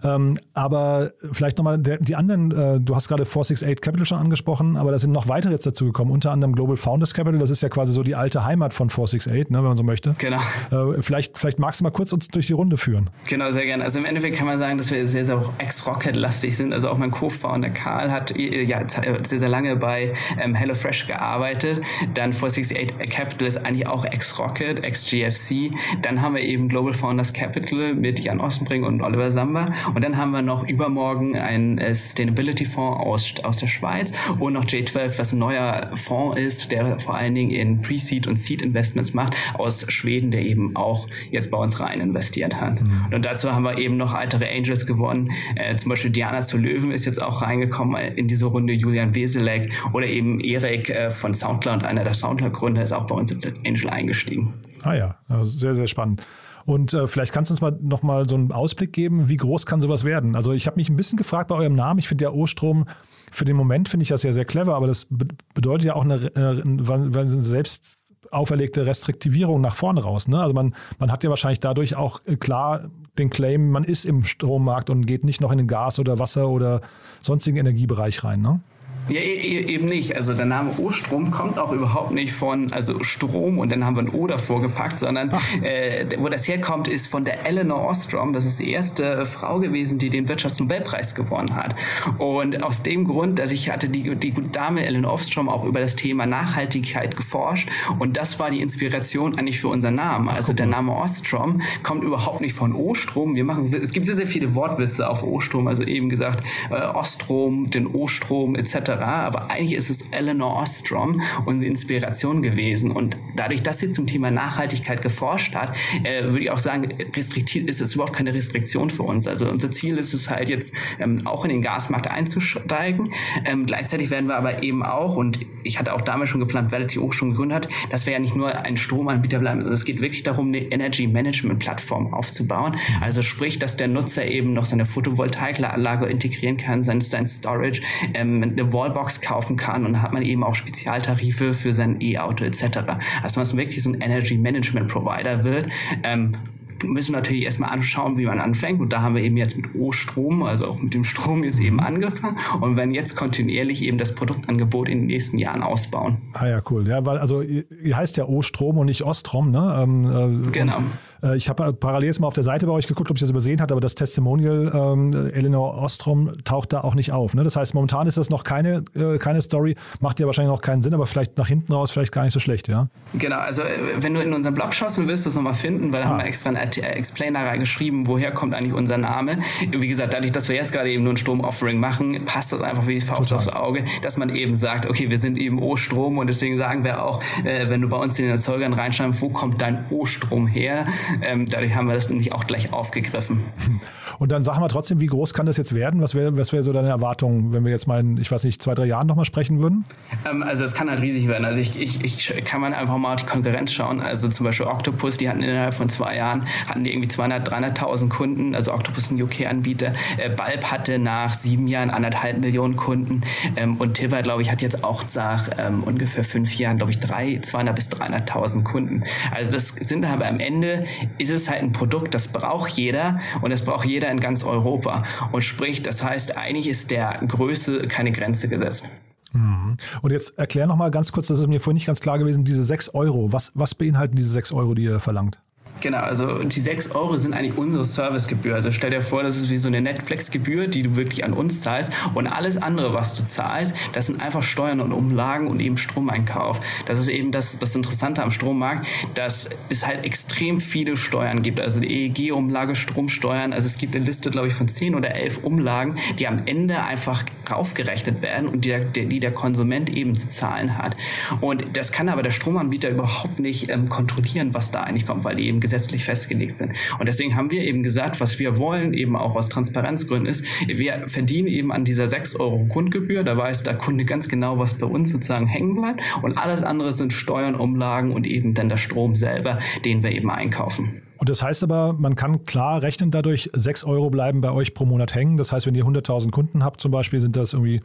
Ähm, 0.04 0.38
aber 0.54 1.12
vielleicht 1.32 1.58
nochmal 1.58 1.78
die 1.80 2.16
anderen, 2.16 2.52
äh, 2.52 2.80
du 2.80 2.96
hast 2.96 3.08
gerade 3.08 3.26
468 3.26 3.82
Capital 3.82 4.06
schon 4.06 4.18
angesprochen, 4.18 4.78
aber 4.78 4.92
da 4.92 5.00
sind 5.00 5.12
noch 5.12 5.28
weitere 5.28 5.54
jetzt 5.54 5.66
dazu 5.66 5.86
gekommen, 5.86 6.12
unter 6.12 6.32
anderem 6.32 6.54
Global 6.54 6.78
Founders 6.78 7.14
Capital, 7.14 7.40
das 7.40 7.50
ist 7.50 7.62
ja 7.62 7.70
quasi 7.70 7.94
so 7.94 8.04
die 8.04 8.16
alte 8.16 8.46
Heimat 8.46 8.74
von 8.74 8.90
468, 8.90 9.52
ne, 9.52 9.58
wenn 9.60 9.66
man 9.66 9.78
so 9.78 9.84
möchte. 9.84 10.14
Genau. 10.18 10.40
Äh, 10.72 11.02
vielleicht, 11.02 11.38
vielleicht 11.38 11.60
magst 11.60 11.80
du 11.80 11.84
mal 11.84 11.92
kurz 11.92 12.14
uns 12.14 12.28
durch 12.28 12.48
die 12.48 12.54
Runde 12.54 12.78
führen. 12.78 13.10
Genau, 13.28 13.52
sehr 13.52 13.66
gerne. 13.66 13.84
Also 13.84 14.00
im 14.00 14.06
Endeffekt 14.06 14.38
kann 14.38 14.48
man 14.48 14.60
sagen, 14.60 14.78
dass 14.78 14.92
wir 14.92 15.08
sehr, 15.08 15.26
sehr 15.26 15.44
ex-Rocket-lastig 15.58 16.56
sind. 16.56 16.74
Also 16.74 16.90
auch 16.90 16.98
mein 16.98 17.12
Co-Founder 17.12 17.70
Karl 17.70 18.12
hat 18.12 18.36
äh, 18.36 18.64
ja, 18.64 18.88
sehr, 18.88 19.40
sehr 19.40 19.50
lange 19.50 19.76
bei 19.76 20.14
ähm, 20.40 20.56
HelloFresh 20.56 21.08
gearbeitet. 21.08 21.82
Dann 22.14 22.34
468 22.34 23.10
Capital 23.10 23.48
ist 23.48 23.58
eigentlich 23.58 23.88
auch 23.88 24.06
ex-Rocket, 24.06 24.84
ex-GFC. 24.84 25.72
Dann 26.02 26.22
haben 26.22 26.36
wir 26.36 26.42
eben 26.42 26.70
Global 26.70 26.94
Founders 26.94 27.34
Capital 27.34 27.94
mit 27.94 28.20
Jan 28.20 28.40
Ostenbring 28.40 28.84
und 28.84 29.02
Oliver 29.02 29.32
Samba. 29.32 29.74
Und 29.94 30.04
dann 30.04 30.18
haben 30.18 30.32
wir 30.32 30.42
noch 30.42 30.68
übermorgen 30.68 31.38
einen 31.38 31.78
äh, 31.78 31.94
Sustainability-Fonds 31.94 33.00
aus, 33.00 33.34
aus 33.44 33.58
der 33.58 33.68
Schweiz 33.68 34.12
und 34.40 34.54
noch 34.54 34.66
J12, 34.66 35.20
was 35.20 35.34
ein 35.34 35.40
neuer 35.40 35.92
Fonds 35.96 36.40
ist, 36.40 36.72
der 36.72 37.00
vor 37.00 37.16
allen 37.16 37.36
Dingen 37.36 37.52
in 37.52 37.82
Pre-Seed 37.82 38.28
und 38.28 38.38
Seed-Investments 38.38 39.14
macht, 39.14 39.36
aus 39.56 39.86
Schweden, 39.92 40.32
der 40.32 40.42
eben 40.42 40.76
auch 40.76 41.08
jetzt 41.32 41.52
bei 41.52 41.58
uns 41.58 41.80
rein 41.80 42.02
investiert 42.02 42.60
hat. 42.60 42.82
Mhm. 42.82 43.08
Und 43.14 43.26
dazu 43.26 43.52
haben 43.52 43.64
wir 43.64 43.78
eben 43.78 43.98
noch 43.98 44.14
weitere 44.14 44.46
Angels 44.56 44.86
gewonnen. 44.86 45.32
Äh, 45.56 45.76
zum 45.76 45.90
Beispiel 45.90 46.12
Diana 46.12 46.42
zu 46.42 46.58
Löwen 46.58 46.92
ist 46.92 47.06
jetzt 47.06 47.22
auch 47.22 47.42
reingekommen 47.42 47.96
in 48.16 48.28
diese 48.28 48.46
Runde, 48.46 48.74
Julian 48.74 49.14
Weselek 49.16 49.72
oder 49.94 50.08
eben 50.08 50.40
Erik 50.40 50.90
äh, 50.90 51.12
von 51.12 51.34
Soundcloud, 51.34 51.84
einer 51.84 52.04
der 52.04 52.14
Soundcloud-Gründer, 52.14 52.84
ist 52.84 52.92
auch 52.92 53.08
bei 53.08 53.16
uns 53.16 53.32
jetzt 53.32 53.46
als 53.46 53.60
Angel 53.66 53.90
eingestiegen. 53.90 54.54
Ah 54.84 54.94
ja, 54.94 55.16
also 55.28 55.46
sehr, 55.46 55.76
sehr 55.76 55.88
spannend. 55.88 56.28
Und 56.66 56.94
äh, 56.94 57.08
vielleicht 57.08 57.32
kannst 57.32 57.52
du 57.52 57.54
uns 57.54 57.62
mal 57.62 57.78
noch 57.80 58.02
mal 58.02 58.28
so 58.28 58.36
einen 58.36 58.52
Ausblick 58.52 58.92
geben, 58.92 59.30
wie 59.30 59.38
groß 59.38 59.66
kann 59.66 59.82
sowas 59.82 60.04
werden? 60.04 60.36
Also 60.36 60.52
ich 60.52 60.66
habe 60.66 60.78
mich 60.78 60.90
ein 60.90 60.96
bisschen 60.96 61.18
gefragt 61.18 61.50
bei 61.50 61.56
eurem 61.56 61.76
Namen. 61.76 62.00
Ich 62.00 62.08
finde 62.08 62.24
ja 62.24 62.32
O-Strom, 62.32 62.86
für 63.32 63.46
den 63.46 63.56
Moment 63.56 63.88
finde 63.88 64.04
ich 64.04 64.10
das 64.10 64.24
ja 64.24 64.34
sehr 64.34 64.46
clever, 64.46 64.76
aber 64.76 64.88
das 64.88 65.08
bedeutet 65.54 65.86
ja 65.86 65.96
auch 65.96 66.04
eine, 66.04 66.16
äh, 66.36 66.62
eine 66.62 67.42
selbst 67.42 68.00
auferlegte 68.32 68.86
Restriktivierung 68.86 69.62
nach 69.62 69.76
vorne 69.76 70.02
raus. 70.02 70.28
Ne? 70.28 70.42
Also 70.42 70.54
man, 70.54 70.74
man 70.98 71.12
hat 71.12 71.24
ja 71.24 71.30
wahrscheinlich 71.30 71.60
dadurch 71.60 71.96
auch 71.96 72.22
äh, 72.26 72.36
klar 72.36 72.90
den 73.18 73.30
Claim, 73.30 73.70
man 73.70 73.84
ist 73.84 74.06
im 74.06 74.26
Strommarkt 74.26 74.90
und 74.90 75.06
geht 75.06 75.24
nicht 75.24 75.42
noch 75.42 75.52
in 75.52 75.58
den 75.60 75.68
Gas- 75.68 76.00
oder 76.00 76.20
Wasser- 76.20 76.50
oder 76.50 76.82
sonstigen 77.22 77.58
Energiebereich 77.58 78.24
rein. 78.24 78.42
Ne? 78.42 78.60
Ja, 79.08 79.20
e, 79.20 79.36
e, 79.36 79.60
eben 79.68 79.86
nicht. 79.86 80.16
Also 80.16 80.34
der 80.34 80.48
Name 80.48 80.72
O-Strom 80.80 81.30
kommt 81.30 81.60
auch 81.60 81.72
überhaupt 81.72 82.12
nicht 82.12 82.34
von 82.34 82.72
also 82.74 83.04
Strom 83.04 83.60
und 83.60 83.72
dann 83.72 83.86
haben 83.86 83.96
wir 83.96 84.02
ein 84.02 84.10
O 84.10 84.26
davor 84.26 84.62
gepackt, 84.62 85.00
sondern 85.00 85.30
äh, 85.62 86.08
wo 86.18 86.28
das 86.28 86.48
herkommt, 86.48 86.88
ist 86.88 87.06
von 87.06 87.24
der 87.24 87.46
Eleanor 87.46 87.88
Ostrom. 87.88 88.34
Das 88.34 88.46
ist 88.46 88.60
die 88.60 88.72
erste 88.72 89.28
Frau 89.28 89.60
gewesen, 89.60 90.00
die 90.00 90.10
den 90.10 90.28
Wirtschaftsnobelpreis 90.28 91.14
gewonnen 91.14 91.56
hat. 91.56 91.76
Und 92.18 92.64
aus 92.64 92.82
dem 92.82 93.06
Grund, 93.06 93.38
dass 93.38 93.52
ich 93.52 93.70
hatte 93.70 93.90
die, 93.90 94.16
die 94.16 94.34
Dame 94.52 94.84
Eleanor 94.84 95.14
Ostrom 95.14 95.50
auch 95.50 95.66
über 95.66 95.82
das 95.82 95.96
Thema 95.96 96.26
Nachhaltigkeit 96.26 97.16
geforscht 97.16 97.70
und 98.00 98.18
das 98.18 98.40
war 98.40 98.50
die 98.50 98.62
Inspiration 98.62 99.38
eigentlich 99.38 99.62
für 99.62 99.68
unseren 99.68 99.96
Namen. 99.96 100.30
Also 100.30 100.52
der 100.54 100.66
Name 100.66 100.94
Ostrom 100.94 101.62
kommt 101.84 102.04
überhaupt 102.04 102.42
nicht 102.42 102.56
von 102.56 102.74
O-Strom. 102.74 103.36
Wir 103.36 103.44
machen, 103.44 103.66
es 103.66 103.92
gibt 103.92 104.08
sehr, 104.08 104.16
sehr 104.16 104.28
viele 104.28 104.56
Wortwitze 104.56 105.08
auf 105.08 105.22
O-Strom, 105.22 105.68
also 105.68 105.84
eben 105.84 106.10
gesagt 106.10 106.44
äh, 106.72 106.82
Ostrom, 106.88 107.70
den 107.70 107.86
O-Strom 107.86 108.56
etc 108.56 108.95
Aber 109.02 109.52
eigentlich 109.52 109.74
ist 109.74 109.90
es 109.90 110.02
Eleanor 110.12 110.62
Ostrom 110.62 111.22
unsere 111.46 111.70
Inspiration 111.70 112.42
gewesen. 112.42 112.92
Und 112.92 113.18
dadurch, 113.36 113.64
dass 113.64 113.80
sie 113.80 113.92
zum 113.92 114.08
Thema 114.08 114.32
Nachhaltigkeit 114.32 115.02
geforscht 115.02 115.56
hat, 115.56 115.76
äh, 116.04 116.24
würde 116.24 116.42
ich 116.42 116.52
auch 116.52 116.60
sagen, 116.60 116.90
restriktiv 117.16 117.68
ist 117.68 117.82
es 117.82 117.96
überhaupt 117.96 118.14
keine 118.14 118.34
Restriktion 118.34 118.90
für 118.90 119.04
uns. 119.04 119.28
Also 119.28 119.50
unser 119.50 119.72
Ziel 119.72 119.98
ist 119.98 120.14
es 120.14 120.30
halt 120.30 120.50
jetzt 120.50 120.74
ähm, 121.00 121.26
auch 121.26 121.44
in 121.46 121.50
den 121.50 121.62
Gasmarkt 121.62 122.10
einzusteigen. 122.10 123.12
Ähm, 123.46 123.66
gleichzeitig 123.66 124.10
werden 124.10 124.28
wir 124.28 124.36
aber 124.36 124.64
eben 124.64 124.84
auch, 124.84 125.16
und 125.16 125.40
ich 125.64 125.80
hatte 125.80 125.94
auch 125.94 126.02
damals 126.02 126.30
schon 126.30 126.40
geplant, 126.40 126.72
weil 126.72 126.90
sie 126.90 127.00
auch 127.00 127.14
schon 127.14 127.32
gegründet 127.32 127.56
hat, 127.66 127.70
dass 127.92 128.06
wir 128.06 128.14
ja 128.14 128.20
nicht 128.20 128.36
nur 128.36 128.56
ein 128.56 128.78
Stromanbieter 128.78 129.40
bleiben, 129.40 129.60
sondern 129.60 129.74
es 129.74 129.86
geht 129.86 130.02
wirklich 130.02 130.24
darum, 130.24 130.48
eine 130.48 130.60
Energy 130.60 131.08
Management 131.08 131.60
Plattform 131.60 132.14
aufzubauen. 132.14 132.78
Also 133.02 133.22
sprich, 133.22 133.60
dass 133.60 133.78
der 133.78 133.88
Nutzer 133.88 134.26
eben 134.26 134.54
noch 134.54 134.66
seine 134.66 134.86
Photovoltaikanlage 134.86 136.06
integrieren 136.06 136.58
kann, 136.58 136.84
sein, 136.84 137.02
sein 137.02 137.28
Storage, 137.28 137.82
ähm, 138.14 138.44
eine 138.44 138.72
Wallbox 138.86 139.22
kaufen 139.22 139.58
kann 139.58 139.86
und 139.86 140.02
hat 140.02 140.14
man 140.14 140.22
eben 140.22 140.44
auch 140.44 140.56
Spezialtarife 140.56 141.54
für 141.54 141.74
sein 141.74 142.00
E-Auto 142.02 142.46
etc. 142.46 142.80
Also 143.24 143.40
man 143.40 143.58
wirklich 143.58 143.82
so 143.84 143.90
ein 143.90 144.02
Energy 144.02 144.38
Management 144.38 144.88
Provider 144.90 145.44
wird. 145.44 145.68
Ähm, 146.04 146.36
müssen 146.84 147.14
wir 147.14 147.20
natürlich 147.20 147.44
erstmal 147.44 147.72
anschauen, 147.72 148.18
wie 148.18 148.26
man 148.26 148.40
anfängt. 148.40 148.80
Und 148.82 148.92
da 148.92 149.02
haben 149.02 149.16
wir 149.16 149.24
eben 149.24 149.38
jetzt 149.38 149.56
mit 149.56 149.74
O-Strom, 149.76 150.44
also 150.44 150.68
auch 150.68 150.80
mit 150.80 150.94
dem 150.94 151.04
Strom 151.04 151.44
jetzt 151.44 151.60
eben 151.60 151.80
angefangen 151.80 152.38
und 152.60 152.76
werden 152.76 152.94
jetzt 152.94 153.16
kontinuierlich 153.16 153.84
eben 153.84 153.98
das 153.98 154.14
Produktangebot 154.14 154.90
in 154.90 155.00
den 155.00 155.08
nächsten 155.08 155.38
Jahren 155.38 155.64
ausbauen. 155.64 156.18
Ah 156.34 156.48
ja, 156.48 156.62
cool. 156.70 156.88
Ja, 156.88 157.06
weil 157.06 157.18
also 157.18 157.42
ihr 157.42 157.98
heißt 157.98 158.18
ja 158.18 158.26
O-Strom 158.26 158.78
und 158.78 158.88
nicht 158.88 159.04
Ostrom, 159.04 159.52
ne? 159.52 159.80
Ähm, 159.82 160.48
äh, 160.48 160.52
genau. 160.52 160.78
Und 160.78 160.92
äh, 161.26 161.36
ich 161.36 161.50
habe 161.50 161.74
parallel 161.74 162.08
jetzt 162.08 162.20
mal 162.20 162.28
auf 162.28 162.34
der 162.34 162.44
Seite 162.44 162.68
bei 162.68 162.74
euch 162.74 162.88
geguckt, 162.88 163.10
ob 163.10 163.18
ich 163.18 163.22
das 163.22 163.30
übersehen 163.30 163.62
hatte, 163.62 163.74
aber 163.74 163.82
das 163.82 163.96
Testimonial 163.96 164.72
ähm, 164.74 165.32
Eleanor 165.34 165.76
Ostrom 165.82 166.32
taucht 166.44 166.74
da 166.74 166.82
auch 166.82 166.96
nicht 166.96 167.12
auf. 167.12 167.34
Ne? 167.34 167.44
Das 167.44 167.56
heißt, 167.56 167.74
momentan 167.74 168.08
ist 168.08 168.18
das 168.18 168.30
noch 168.30 168.44
keine, 168.44 168.84
äh, 168.96 169.18
keine 169.18 169.42
Story, 169.42 169.76
macht 170.00 170.20
ja 170.20 170.26
wahrscheinlich 170.26 170.52
noch 170.52 170.62
keinen 170.62 170.82
Sinn, 170.82 170.94
aber 170.94 171.06
vielleicht 171.06 171.38
nach 171.38 171.48
hinten 171.48 171.74
raus 171.74 171.92
vielleicht 171.92 172.12
gar 172.12 172.24
nicht 172.24 172.34
so 172.34 172.40
schlecht, 172.40 172.68
ja? 172.68 172.88
Genau, 173.14 173.38
also 173.38 173.62
äh, 173.62 173.78
wenn 173.98 174.14
du 174.14 174.22
in 174.22 174.34
unseren 174.34 174.54
Blog 174.54 174.74
schaust, 174.74 174.98
dann 174.98 175.08
wirst 175.08 175.26
du 175.26 175.30
es 175.30 175.36
nochmal 175.36 175.56
finden, 175.56 175.92
weil 175.92 176.02
da 176.02 176.08
ah. 176.08 176.12
haben 176.12 176.20
wir 176.20 176.26
extra 176.26 176.50
einen 176.50 176.58
Explainer 176.58 177.46
reingeschrieben, 177.46 178.08
woher 178.08 178.32
kommt 178.32 178.54
eigentlich 178.54 178.74
unser 178.74 178.98
Name. 178.98 179.40
Wie 179.72 179.88
gesagt, 179.88 180.14
dadurch, 180.14 180.32
dass 180.32 180.50
wir 180.50 180.56
jetzt 180.56 180.74
gerade 180.74 180.92
eben 180.92 181.04
nur 181.04 181.14
ein 181.14 181.18
Strom-Offering 181.18 181.80
machen, 181.80 182.26
passt 182.26 182.52
das 182.52 182.62
einfach 182.62 182.88
wie 182.88 183.02
Faust 183.02 183.32
Total. 183.32 183.38
aufs 183.38 183.50
Auge, 183.50 183.84
dass 184.02 184.18
man 184.18 184.30
eben 184.30 184.56
sagt, 184.56 184.86
okay, 184.86 185.10
wir 185.10 185.18
sind 185.18 185.38
eben 185.38 185.62
O-Strom 185.62 186.18
und 186.18 186.28
deswegen 186.28 186.58
sagen 186.58 186.84
wir 186.84 187.04
auch, 187.04 187.22
äh, 187.44 187.70
wenn 187.70 187.82
du 187.82 187.90
bei 187.90 187.98
uns 187.98 188.18
in 188.20 188.26
den 188.26 188.32
Erzeugern 188.32 188.74
reinschreibst, 188.74 189.22
wo 189.22 189.30
kommt 189.30 189.62
dein 189.62 189.86
O-Strom 189.90 190.48
her, 190.48 190.86
ähm, 191.22 191.50
dadurch 191.50 191.74
haben 191.74 191.88
wir 191.88 191.94
das 191.94 192.10
nämlich 192.10 192.32
auch 192.32 192.46
gleich 192.46 192.74
aufgegriffen. 192.74 193.42
Und 194.20 194.32
dann 194.32 194.44
sagen 194.44 194.62
wir 194.62 194.70
trotzdem, 194.70 195.00
wie 195.00 195.08
groß 195.08 195.34
kann 195.34 195.46
das 195.46 195.58
jetzt 195.58 195.76
werden? 195.76 196.02
Was 196.02 196.16
wäre 196.16 196.38
was 196.38 196.54
wär 196.54 196.64
so 196.64 196.72
deine 196.72 196.90
Erwartung, 196.90 197.54
wenn 197.54 197.66
wir 197.66 197.72
jetzt 197.72 197.88
mal 197.88 198.00
in, 198.00 198.18
ich 198.18 198.32
weiß 198.32 198.44
nicht, 198.44 198.62
zwei, 198.62 198.74
drei 198.74 198.86
Jahren 198.86 199.08
nochmal 199.08 199.26
sprechen 199.26 199.60
würden? 199.62 199.86
Ähm, 200.30 200.44
also 200.44 200.64
es 200.64 200.74
kann 200.74 200.90
halt 200.90 201.02
riesig 201.02 201.28
werden. 201.28 201.46
Also 201.46 201.60
ich, 201.60 201.80
ich, 201.80 202.04
ich 202.04 202.46
kann 202.46 202.62
man 202.62 202.74
einfach 202.74 202.98
mal 202.98 203.16
auf 203.16 203.22
die 203.22 203.28
Konkurrenz 203.28 203.74
schauen. 203.74 204.00
Also 204.00 204.30
zum 204.30 204.46
Beispiel 204.46 204.68
Octopus, 204.68 205.18
die 205.18 205.30
hatten 205.30 205.42
innerhalb 205.42 205.74
von 205.74 205.90
zwei 205.90 206.16
Jahren, 206.16 206.46
hatten 206.68 206.84
die 206.84 206.92
irgendwie 206.92 207.10
200, 207.10 207.48
300.000 207.50 208.10
Kunden. 208.10 208.56
Also 208.56 208.74
Octopus 208.74 209.06
ist 209.06 209.12
ein 209.12 209.22
UK-Anbieter. 209.22 209.94
Äh, 210.18 210.30
Balb 210.30 210.72
hatte 210.72 211.00
nach 211.00 211.34
sieben 211.34 211.68
Jahren 211.68 211.90
anderthalb 211.90 212.40
Millionen 212.40 212.76
Kunden. 212.76 213.22
Ähm, 213.56 213.78
und 213.78 213.96
Tibber, 213.96 214.22
glaube 214.22 214.42
ich, 214.42 214.52
hat 214.52 214.62
jetzt 214.62 214.84
auch 214.84 215.04
nach 215.16 215.50
ähm, 215.58 215.84
ungefähr 215.84 216.24
fünf 216.24 216.56
Jahren, 216.56 216.78
glaube 216.78 216.92
ich, 216.92 217.00
drei, 217.00 217.40
200 217.42 217.76
bis 217.76 217.90
300.000 217.90 218.64
Kunden. 218.64 219.04
Also 219.32 219.52
das 219.52 219.70
sind 219.70 220.06
aber 220.06 220.28
am 220.28 220.40
Ende 220.40 220.86
ist 221.18 221.30
es 221.30 221.50
halt 221.50 221.62
ein 221.62 221.72
Produkt, 221.72 222.14
das 222.14 222.28
braucht 222.28 222.72
jeder 222.72 223.20
und 223.42 223.50
das 223.50 223.64
braucht 223.64 223.86
jeder 223.86 224.10
in 224.10 224.20
ganz 224.20 224.44
Europa. 224.44 225.04
Und 225.32 225.44
sprich, 225.44 225.84
das 225.84 226.04
heißt, 226.04 226.38
eigentlich 226.38 226.68
ist 226.68 226.92
der 226.92 227.22
Größe 227.28 227.88
keine 227.88 228.12
Grenze 228.12 228.48
gesetzt. 228.48 228.86
Mhm. 229.34 229.78
Und 230.02 230.12
jetzt 230.12 230.38
erklär 230.38 230.68
noch 230.68 230.78
mal 230.78 230.92
ganz 230.92 231.12
kurz, 231.12 231.28
das 231.28 231.40
ist 231.40 231.48
mir 231.48 231.60
vorhin 231.60 231.76
nicht 231.76 231.88
ganz 231.88 232.00
klar 232.00 232.20
gewesen, 232.20 232.46
diese 232.46 232.64
6 232.64 232.90
Euro. 232.90 233.32
Was, 233.32 233.52
was 233.56 233.76
beinhalten 233.76 234.16
diese 234.16 234.30
6 234.30 234.52
Euro, 234.54 234.74
die 234.74 234.84
ihr 234.84 235.00
verlangt? 235.00 235.40
Genau, 235.82 236.00
also 236.00 236.40
die 236.40 236.60
6 236.60 236.92
Euro 236.92 237.18
sind 237.18 237.34
eigentlich 237.34 237.58
unsere 237.58 237.86
Servicegebühr. 237.86 238.56
Also 238.56 238.72
stell 238.72 238.90
dir 238.90 239.02
vor, 239.02 239.24
das 239.24 239.38
ist 239.38 239.50
wie 239.50 239.58
so 239.58 239.68
eine 239.68 239.82
Netflix-Gebühr, 239.82 240.68
die 240.68 240.84
du 240.84 240.96
wirklich 240.96 241.24
an 241.24 241.34
uns 241.34 241.62
zahlst. 241.62 241.92
Und 242.14 242.28
alles 242.28 242.58
andere, 242.58 242.94
was 242.94 243.14
du 243.14 243.24
zahlst, 243.24 243.76
das 243.94 244.08
sind 244.08 244.22
einfach 244.22 244.42
Steuern 244.42 244.80
und 244.80 244.92
Umlagen 244.92 245.48
und 245.48 245.60
eben 245.60 245.78
Stromeinkauf. 245.78 246.60
Das 246.88 247.00
ist 247.00 247.10
eben 247.10 247.32
das, 247.32 247.60
das 247.60 247.76
Interessante 247.76 248.24
am 248.24 248.32
Strommarkt, 248.32 248.88
dass 249.14 249.50
es 249.70 249.86
halt 249.86 250.06
extrem 250.06 250.60
viele 250.60 250.98
Steuern 250.98 251.42
gibt. 251.42 251.60
Also 251.60 251.80
die 251.80 252.08
EEG-Umlage, 252.08 252.76
Stromsteuern. 252.76 253.54
Also 253.54 253.68
es 253.68 253.78
gibt 253.78 253.96
eine 253.96 254.06
Liste, 254.06 254.32
glaube 254.32 254.48
ich, 254.48 254.54
von 254.54 254.68
10 254.68 254.96
oder 254.96 255.14
11 255.14 255.44
Umlagen, 255.44 255.98
die 256.18 256.28
am 256.28 256.44
Ende 256.46 256.82
einfach 256.82 257.24
raufgerechnet 257.50 258.22
werden 258.22 258.48
und 258.48 258.66
die 258.66 258.70
der, 258.70 259.06
die 259.06 259.20
der 259.20 259.32
Konsument 259.32 259.90
eben 259.90 260.16
zu 260.16 260.30
zahlen 260.30 260.78
hat. 260.78 260.96
Und 261.42 261.78
das 261.78 261.92
kann 261.92 262.10
aber 262.10 262.24
der 262.24 262.32
Stromanbieter 262.32 262.90
überhaupt 262.90 263.40
nicht 263.40 263.70
ähm, 263.70 263.90
kontrollieren, 263.90 264.54
was 264.54 264.72
da 264.72 264.82
eigentlich 264.82 265.06
kommt, 265.06 265.24
weil 265.24 265.40
eben 265.40 265.60
gesetzlich 265.66 266.06
festgelegt 266.06 266.56
sind. 266.56 266.74
Und 267.00 267.08
deswegen 267.08 267.36
haben 267.36 267.50
wir 267.50 267.64
eben 267.64 267.82
gesagt, 267.82 268.22
was 268.22 268.38
wir 268.38 268.60
wollen, 268.60 268.94
eben 268.94 269.16
auch 269.16 269.36
aus 269.36 269.50
Transparenzgründen 269.50 270.28
ist, 270.28 270.46
wir 270.68 271.08
verdienen 271.08 271.48
eben 271.48 271.72
an 271.72 271.86
dieser 271.86 272.08
6 272.08 272.36
Euro 272.36 272.66
Grundgebühr, 272.66 273.24
da 273.24 273.36
weiß 273.36 273.64
der 273.64 273.76
Kunde 273.76 274.06
ganz 274.06 274.30
genau, 274.30 274.60
was 274.60 274.76
bei 274.76 274.86
uns 274.86 275.12
sozusagen 275.12 275.48
hängen 275.48 275.76
bleibt 275.76 276.02
und 276.22 276.38
alles 276.38 276.62
andere 276.62 276.92
sind 276.92 277.14
Steuern, 277.14 277.56
Umlagen 277.56 278.12
und 278.12 278.28
eben 278.28 278.54
dann 278.54 278.70
der 278.70 278.78
Strom 278.78 279.16
selber, 279.16 279.58
den 279.84 280.04
wir 280.04 280.12
eben 280.12 280.30
einkaufen. 280.30 281.02
Und 281.18 281.30
das 281.30 281.42
heißt 281.42 281.64
aber, 281.64 281.94
man 281.94 282.16
kann 282.16 282.44
klar 282.46 282.84
rechnen, 282.84 283.10
dadurch 283.10 283.50
6 283.54 283.86
Euro 283.86 284.12
bleiben 284.12 284.42
bei 284.42 284.52
euch 284.52 284.76
pro 284.76 284.86
Monat 284.86 285.16
hängen. 285.16 285.38
Das 285.38 285.52
heißt, 285.52 285.66
wenn 285.66 285.74
ihr 285.74 285.86
100.000 285.86 286.30
Kunden 286.30 286.64
habt 286.64 286.82
zum 286.82 286.92
Beispiel, 286.92 287.22
sind 287.22 287.36
das 287.36 287.54
irgendwie 287.54 287.80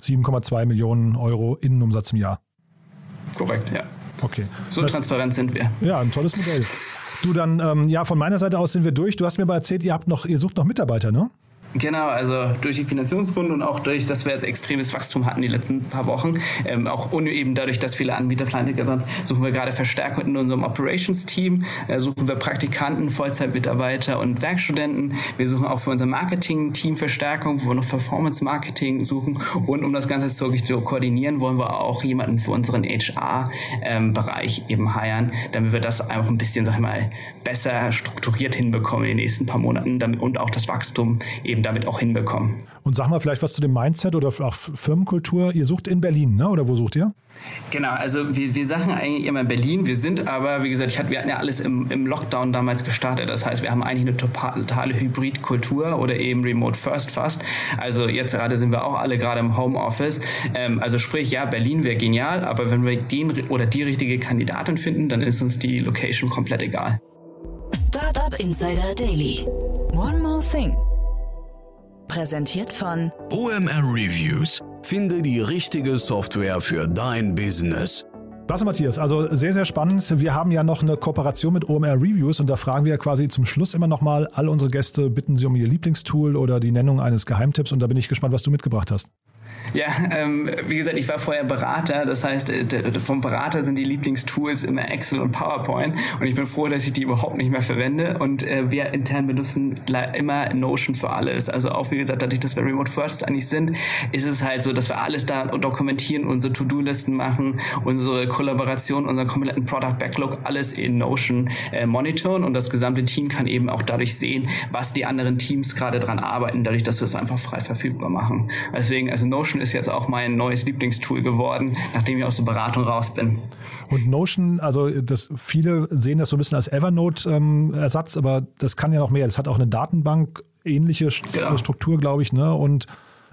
7,2 0.00 0.66
Millionen 0.66 1.16
Euro 1.16 1.56
Innenumsatz 1.56 2.12
im 2.12 2.18
Jahr. 2.18 2.40
Korrekt, 3.34 3.72
ja. 3.74 3.84
Okay. 4.22 4.44
So 4.70 4.82
das, 4.82 4.92
transparent 4.92 5.34
sind 5.34 5.54
wir. 5.54 5.70
Ja, 5.80 6.00
ein 6.00 6.10
tolles 6.10 6.36
Modell. 6.36 6.64
Du 7.24 7.32
dann, 7.32 7.58
ähm, 7.58 7.88
ja, 7.88 8.04
von 8.04 8.18
meiner 8.18 8.38
Seite 8.38 8.58
aus 8.58 8.72
sind 8.72 8.84
wir 8.84 8.92
durch. 8.92 9.16
Du 9.16 9.24
hast 9.24 9.38
mir 9.38 9.44
aber 9.44 9.54
erzählt, 9.54 9.82
ihr 9.82 9.94
habt 9.94 10.08
noch, 10.08 10.26
ihr 10.26 10.38
sucht 10.38 10.58
noch 10.58 10.64
Mitarbeiter, 10.64 11.10
ne? 11.10 11.30
Genau, 11.76 12.06
also 12.06 12.52
durch 12.60 12.76
die 12.76 12.84
Finanzierungsgründe 12.84 13.52
und 13.52 13.62
auch 13.62 13.80
durch, 13.80 14.06
dass 14.06 14.24
wir 14.24 14.32
jetzt 14.32 14.44
extremes 14.44 14.94
Wachstum 14.94 15.26
hatten 15.26 15.42
die 15.42 15.48
letzten 15.48 15.80
paar 15.82 16.06
Wochen, 16.06 16.38
ähm, 16.66 16.86
auch 16.86 17.12
und 17.12 17.26
eben 17.26 17.56
dadurch, 17.56 17.80
dass 17.80 17.96
viele 17.96 18.14
Anbieter 18.14 18.44
pleite 18.44 18.72
sind, 18.74 19.02
suchen 19.24 19.42
wir 19.42 19.50
gerade 19.50 19.72
Verstärkung 19.72 20.26
in 20.26 20.36
unserem 20.36 20.62
Operations-Team, 20.62 21.64
äh, 21.88 21.98
suchen 21.98 22.28
wir 22.28 22.36
Praktikanten, 22.36 23.10
Vollzeitmitarbeiter 23.10 24.20
und 24.20 24.40
Werkstudenten. 24.40 25.14
Wir 25.36 25.48
suchen 25.48 25.66
auch 25.66 25.80
für 25.80 25.90
unser 25.90 26.06
Marketing-Team 26.06 26.96
Verstärkung, 26.96 27.64
wo 27.64 27.70
wir 27.70 27.74
noch 27.74 27.88
Performance-Marketing 27.88 29.02
suchen 29.02 29.40
und 29.66 29.82
um 29.82 29.92
das 29.92 30.06
Ganze 30.06 30.28
zu 30.28 30.80
koordinieren, 30.80 31.40
wollen 31.40 31.58
wir 31.58 31.80
auch 31.80 32.04
jemanden 32.04 32.38
für 32.38 32.52
unseren 32.52 32.84
HR-Bereich 32.84 34.58
ähm, 34.58 34.64
eben 34.68 34.94
heiren, 34.94 35.32
damit 35.50 35.72
wir 35.72 35.80
das 35.80 36.00
einfach 36.08 36.28
ein 36.28 36.38
bisschen, 36.38 36.66
sag 36.66 36.74
ich 36.74 36.80
mal, 36.80 37.10
besser 37.42 37.90
strukturiert 37.90 38.54
hinbekommen 38.54 39.06
in 39.06 39.16
den 39.16 39.24
nächsten 39.24 39.46
paar 39.46 39.58
Monaten 39.58 39.98
damit, 39.98 40.20
und 40.20 40.38
auch 40.38 40.50
das 40.50 40.68
Wachstum 40.68 41.18
eben 41.42 41.63
damit 41.64 41.86
auch 41.86 41.98
hinbekommen. 41.98 42.64
Und 42.82 42.94
sag 42.94 43.08
mal 43.08 43.20
vielleicht 43.20 43.42
was 43.42 43.54
zu 43.54 43.60
dem 43.60 43.72
Mindset 43.72 44.14
oder 44.14 44.28
auch 44.28 44.54
Firmenkultur. 44.54 45.54
Ihr 45.54 45.64
sucht 45.64 45.88
in 45.88 46.00
Berlin, 46.00 46.36
ne? 46.36 46.48
oder 46.48 46.68
wo 46.68 46.76
sucht 46.76 46.96
ihr? 46.96 47.14
Genau, 47.70 47.90
also 47.90 48.36
wir, 48.36 48.54
wir 48.54 48.66
sagen 48.66 48.92
eigentlich 48.92 49.26
immer 49.26 49.42
Berlin. 49.44 49.86
Wir 49.86 49.96
sind 49.96 50.28
aber, 50.28 50.62
wie 50.62 50.70
gesagt, 50.70 50.90
ich 50.90 50.98
hatte, 50.98 51.10
wir 51.10 51.18
hatten 51.18 51.28
ja 51.28 51.36
alles 51.36 51.60
im, 51.60 51.90
im 51.90 52.06
Lockdown 52.06 52.52
damals 52.52 52.84
gestartet. 52.84 53.28
Das 53.28 53.44
heißt, 53.44 53.62
wir 53.62 53.70
haben 53.70 53.82
eigentlich 53.82 54.08
eine 54.08 54.16
totale 54.16 54.94
Hybridkultur 54.94 55.98
oder 55.98 56.16
eben 56.16 56.42
Remote 56.42 56.78
First 56.78 57.10
fast. 57.10 57.42
Also 57.78 58.08
jetzt 58.08 58.34
gerade 58.34 58.56
sind 58.56 58.70
wir 58.70 58.84
auch 58.84 58.94
alle 58.94 59.18
gerade 59.18 59.40
im 59.40 59.56
Homeoffice. 59.56 60.20
Ähm, 60.54 60.80
also 60.80 60.98
sprich, 60.98 61.30
ja, 61.30 61.44
Berlin 61.44 61.84
wäre 61.84 61.96
genial, 61.96 62.44
aber 62.44 62.70
wenn 62.70 62.84
wir 62.84 63.02
den 63.02 63.48
oder 63.48 63.66
die 63.66 63.82
richtige 63.82 64.18
Kandidatin 64.18 64.78
finden, 64.78 65.08
dann 65.08 65.22
ist 65.22 65.42
uns 65.42 65.58
die 65.58 65.78
Location 65.78 66.30
komplett 66.30 66.62
egal. 66.62 67.00
Startup 67.74 68.38
Insider 68.38 68.94
Daily. 68.94 69.46
One 69.92 70.18
more 70.18 70.42
thing. 70.42 70.76
Präsentiert 72.14 72.72
von 72.72 73.10
OMR 73.32 73.82
Reviews. 73.82 74.62
Finde 74.82 75.20
die 75.20 75.40
richtige 75.40 75.98
Software 75.98 76.60
für 76.60 76.86
dein 76.86 77.34
Business. 77.34 78.06
Klasse, 78.46 78.64
Matthias. 78.64 79.00
Also 79.00 79.34
sehr, 79.34 79.52
sehr 79.52 79.64
spannend. 79.64 80.20
Wir 80.20 80.32
haben 80.32 80.52
ja 80.52 80.62
noch 80.62 80.82
eine 80.82 80.96
Kooperation 80.96 81.52
mit 81.52 81.68
OMR 81.68 81.94
Reviews 81.94 82.38
und 82.38 82.48
da 82.48 82.54
fragen 82.54 82.84
wir 82.84 82.92
ja 82.92 82.98
quasi 82.98 83.26
zum 83.26 83.44
Schluss 83.44 83.74
immer 83.74 83.88
nochmal 83.88 84.28
all 84.32 84.48
unsere 84.48 84.70
Gäste, 84.70 85.10
bitten 85.10 85.36
sie 85.36 85.44
um 85.46 85.56
ihr 85.56 85.66
Lieblingstool 85.66 86.36
oder 86.36 86.60
die 86.60 86.70
Nennung 86.70 87.00
eines 87.00 87.26
Geheimtipps 87.26 87.72
und 87.72 87.80
da 87.80 87.88
bin 87.88 87.96
ich 87.96 88.06
gespannt, 88.06 88.32
was 88.32 88.44
du 88.44 88.52
mitgebracht 88.52 88.92
hast. 88.92 89.10
Ja, 89.72 89.86
ähm, 90.10 90.50
wie 90.68 90.76
gesagt, 90.76 90.96
ich 90.98 91.08
war 91.08 91.18
vorher 91.18 91.44
Berater. 91.44 92.04
Das 92.04 92.24
heißt, 92.24 92.50
äh, 92.50 93.00
vom 93.00 93.20
Berater 93.20 93.64
sind 93.64 93.76
die 93.76 93.84
Lieblingstools 93.84 94.64
immer 94.64 94.90
Excel 94.90 95.20
und 95.20 95.32
PowerPoint. 95.32 95.94
Und 96.20 96.26
ich 96.26 96.34
bin 96.34 96.46
froh, 96.46 96.68
dass 96.68 96.86
ich 96.86 96.92
die 96.92 97.02
überhaupt 97.02 97.36
nicht 97.36 97.50
mehr 97.50 97.62
verwende. 97.62 98.18
Und 98.18 98.46
äh, 98.46 98.70
wir 98.70 98.92
intern 98.92 99.26
benutzen 99.26 99.80
immer 100.14 100.52
Notion 100.54 100.94
für 100.94 101.10
alles. 101.10 101.48
Also 101.48 101.70
auch, 101.70 101.90
wie 101.90 101.96
gesagt, 101.96 102.22
dadurch, 102.22 102.40
dass 102.40 102.56
wir 102.56 102.64
Remote 102.64 102.90
First 102.90 103.26
eigentlich 103.26 103.48
sind, 103.48 103.76
ist 104.12 104.24
es 104.24 104.44
halt 104.44 104.62
so, 104.62 104.72
dass 104.72 104.88
wir 104.88 105.00
alles 105.00 105.26
da 105.26 105.46
dokumentieren, 105.46 106.26
unsere 106.26 106.52
To-Do-Listen 106.52 107.14
machen, 107.14 107.60
unsere 107.84 108.28
Kollaboration, 108.28 109.06
unseren 109.06 109.26
kompletten 109.26 109.64
Product 109.64 109.96
Backlog, 109.98 110.38
alles 110.44 110.72
in 110.72 110.98
Notion 110.98 111.50
äh, 111.72 111.86
monitoren. 111.86 112.44
Und 112.44 112.52
das 112.52 112.70
gesamte 112.70 113.04
Team 113.04 113.28
kann 113.28 113.46
eben 113.46 113.68
auch 113.68 113.82
dadurch 113.82 114.16
sehen, 114.16 114.48
was 114.70 114.92
die 114.92 115.04
anderen 115.04 115.38
Teams 115.38 115.74
gerade 115.74 115.98
dran 116.00 116.18
arbeiten, 116.18 116.64
dadurch, 116.64 116.82
dass 116.82 117.00
wir 117.00 117.06
es 117.06 117.14
einfach 117.14 117.38
frei 117.38 117.60
verfügbar 117.60 118.10
machen. 118.10 118.50
Deswegen, 118.72 119.10
also 119.10 119.26
Notion 119.26 119.53
Notion 119.54 119.62
ist 119.62 119.72
jetzt 119.72 119.88
auch 119.88 120.08
mein 120.08 120.36
neues 120.36 120.64
Lieblingstool 120.64 121.22
geworden, 121.22 121.76
nachdem 121.94 122.18
ich 122.18 122.24
aus 122.24 122.36
der 122.36 122.44
Beratung 122.44 122.84
raus 122.84 123.14
bin. 123.14 123.38
Und 123.90 124.06
Notion, 124.08 124.60
also 124.60 124.90
das 124.90 125.30
viele 125.36 125.88
sehen 125.90 126.18
das 126.18 126.30
so 126.30 126.36
ein 126.36 126.38
bisschen 126.38 126.56
als 126.56 126.68
Evernote-Ersatz, 126.68 128.16
ähm, 128.16 128.24
aber 128.24 128.46
das 128.58 128.76
kann 128.76 128.92
ja 128.92 129.00
noch 129.00 129.10
mehr. 129.10 129.26
Das 129.26 129.38
hat 129.38 129.48
auch 129.48 129.56
eine 129.56 129.66
Datenbank 129.66 130.42
ähnliche 130.64 131.08
genau. 131.32 131.56
Struktur, 131.56 131.98
glaube 131.98 132.22
ich, 132.22 132.32
ne? 132.32 132.54
Und 132.54 132.86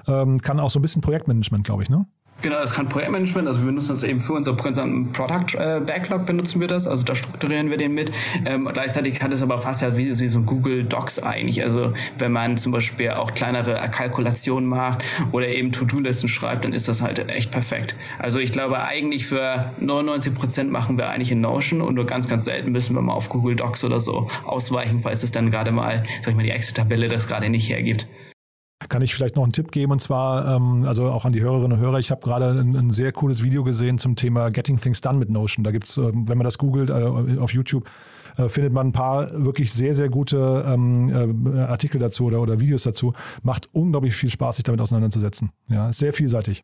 ähm, 0.07 0.41
kann 0.41 0.59
auch 0.59 0.69
so 0.69 0.79
ein 0.79 0.81
bisschen 0.81 1.01
Projektmanagement, 1.01 1.63
glaube 1.63 1.83
ich, 1.83 1.89
ne? 1.89 2.05
Genau, 2.41 2.55
das 2.55 2.73
kann 2.73 2.89
Projektmanagement, 2.89 3.47
also 3.47 3.59
wir 3.59 3.67
benutzen 3.67 3.91
das 3.91 4.03
eben 4.03 4.19
für 4.19 4.33
unser 4.33 4.53
Product 4.53 5.53
äh, 5.53 5.79
Backlog 5.79 6.25
benutzen 6.25 6.59
wir 6.59 6.67
das, 6.67 6.87
also 6.87 7.03
da 7.03 7.13
strukturieren 7.13 7.69
wir 7.69 7.77
den 7.77 7.93
mit. 7.93 8.11
Ähm, 8.45 8.67
gleichzeitig 8.73 9.21
hat 9.21 9.31
es 9.31 9.43
aber 9.43 9.61
fast 9.61 9.83
ja 9.83 9.95
wie, 9.95 10.17
wie 10.19 10.27
so 10.27 10.41
Google 10.41 10.83
Docs 10.83 11.21
eigentlich, 11.21 11.61
also 11.61 11.93
wenn 12.17 12.31
man 12.31 12.57
zum 12.57 12.71
Beispiel 12.71 13.11
auch 13.11 13.35
kleinere 13.35 13.75
Kalkulationen 13.91 14.67
macht 14.67 15.03
oder 15.31 15.49
eben 15.49 15.71
To-Do-Listen 15.71 16.29
schreibt, 16.29 16.65
dann 16.65 16.73
ist 16.73 16.87
das 16.87 17.03
halt 17.03 17.29
echt 17.29 17.51
perfekt. 17.51 17.95
Also 18.17 18.39
ich 18.39 18.51
glaube 18.51 18.81
eigentlich 18.81 19.27
für 19.27 19.71
99 19.79 20.33
Prozent 20.33 20.71
machen 20.71 20.97
wir 20.97 21.09
eigentlich 21.09 21.31
in 21.31 21.41
Notion 21.41 21.79
und 21.81 21.93
nur 21.93 22.07
ganz, 22.07 22.27
ganz 22.27 22.45
selten 22.45 22.71
müssen 22.71 22.95
wir 22.95 23.03
mal 23.03 23.13
auf 23.13 23.29
Google 23.29 23.55
Docs 23.55 23.83
oder 23.83 24.01
so 24.01 24.29
ausweichen, 24.45 25.01
falls 25.03 25.21
es 25.21 25.31
dann 25.31 25.51
gerade 25.51 25.71
mal, 25.71 26.01
sag 26.23 26.31
ich 26.31 26.35
mal, 26.35 26.43
die 26.43 26.49
Excel-Tabelle 26.49 27.07
das 27.07 27.27
gerade 27.27 27.49
nicht 27.49 27.69
hergibt 27.69 28.07
kann 28.89 29.01
ich 29.01 29.13
vielleicht 29.13 29.35
noch 29.35 29.43
einen 29.43 29.53
Tipp 29.53 29.71
geben 29.71 29.91
und 29.91 30.01
zwar, 30.01 30.55
ähm, 30.55 30.85
also 30.85 31.07
auch 31.09 31.25
an 31.25 31.33
die 31.33 31.41
Hörerinnen 31.41 31.73
und 31.73 31.79
Hörer, 31.79 31.99
ich 31.99 32.11
habe 32.11 32.21
gerade 32.21 32.49
ein, 32.49 32.75
ein, 32.75 32.89
sehr 32.89 33.11
cooles 33.11 33.43
Video 33.43 33.63
gesehen 33.63 33.97
zum 33.97 34.15
Thema 34.15 34.49
Getting 34.49 34.77
Things 34.77 35.01
Done 35.01 35.17
mit 35.17 35.29
Notion. 35.29 35.63
Da 35.63 35.71
gibt 35.71 35.85
es, 35.85 35.97
ähm, 35.97 36.27
wenn 36.27 36.37
man 36.37 36.45
das 36.45 36.57
googelt 36.57 36.89
äh, 36.89 37.37
auf 37.39 37.53
YouTube, 37.53 37.89
äh, 38.37 38.49
findet 38.49 38.73
man 38.73 38.87
ein 38.87 38.93
paar 38.93 39.29
wirklich 39.45 39.71
sehr, 39.71 39.95
sehr 39.95 40.09
gute 40.09 40.63
ähm, 40.67 41.45
äh, 41.53 41.59
Artikel 41.59 41.99
dazu 41.99 42.25
oder, 42.25 42.41
oder 42.41 42.59
Videos 42.59 42.83
dazu. 42.83 43.13
Macht 43.43 43.69
unglaublich 43.73 44.15
viel 44.15 44.29
Spaß, 44.29 44.57
sich 44.57 44.63
damit 44.63 44.81
auseinanderzusetzen. 44.81 45.51
Ja, 45.69 45.89
ist 45.89 45.99
sehr 45.99 46.13
vielseitig. 46.13 46.63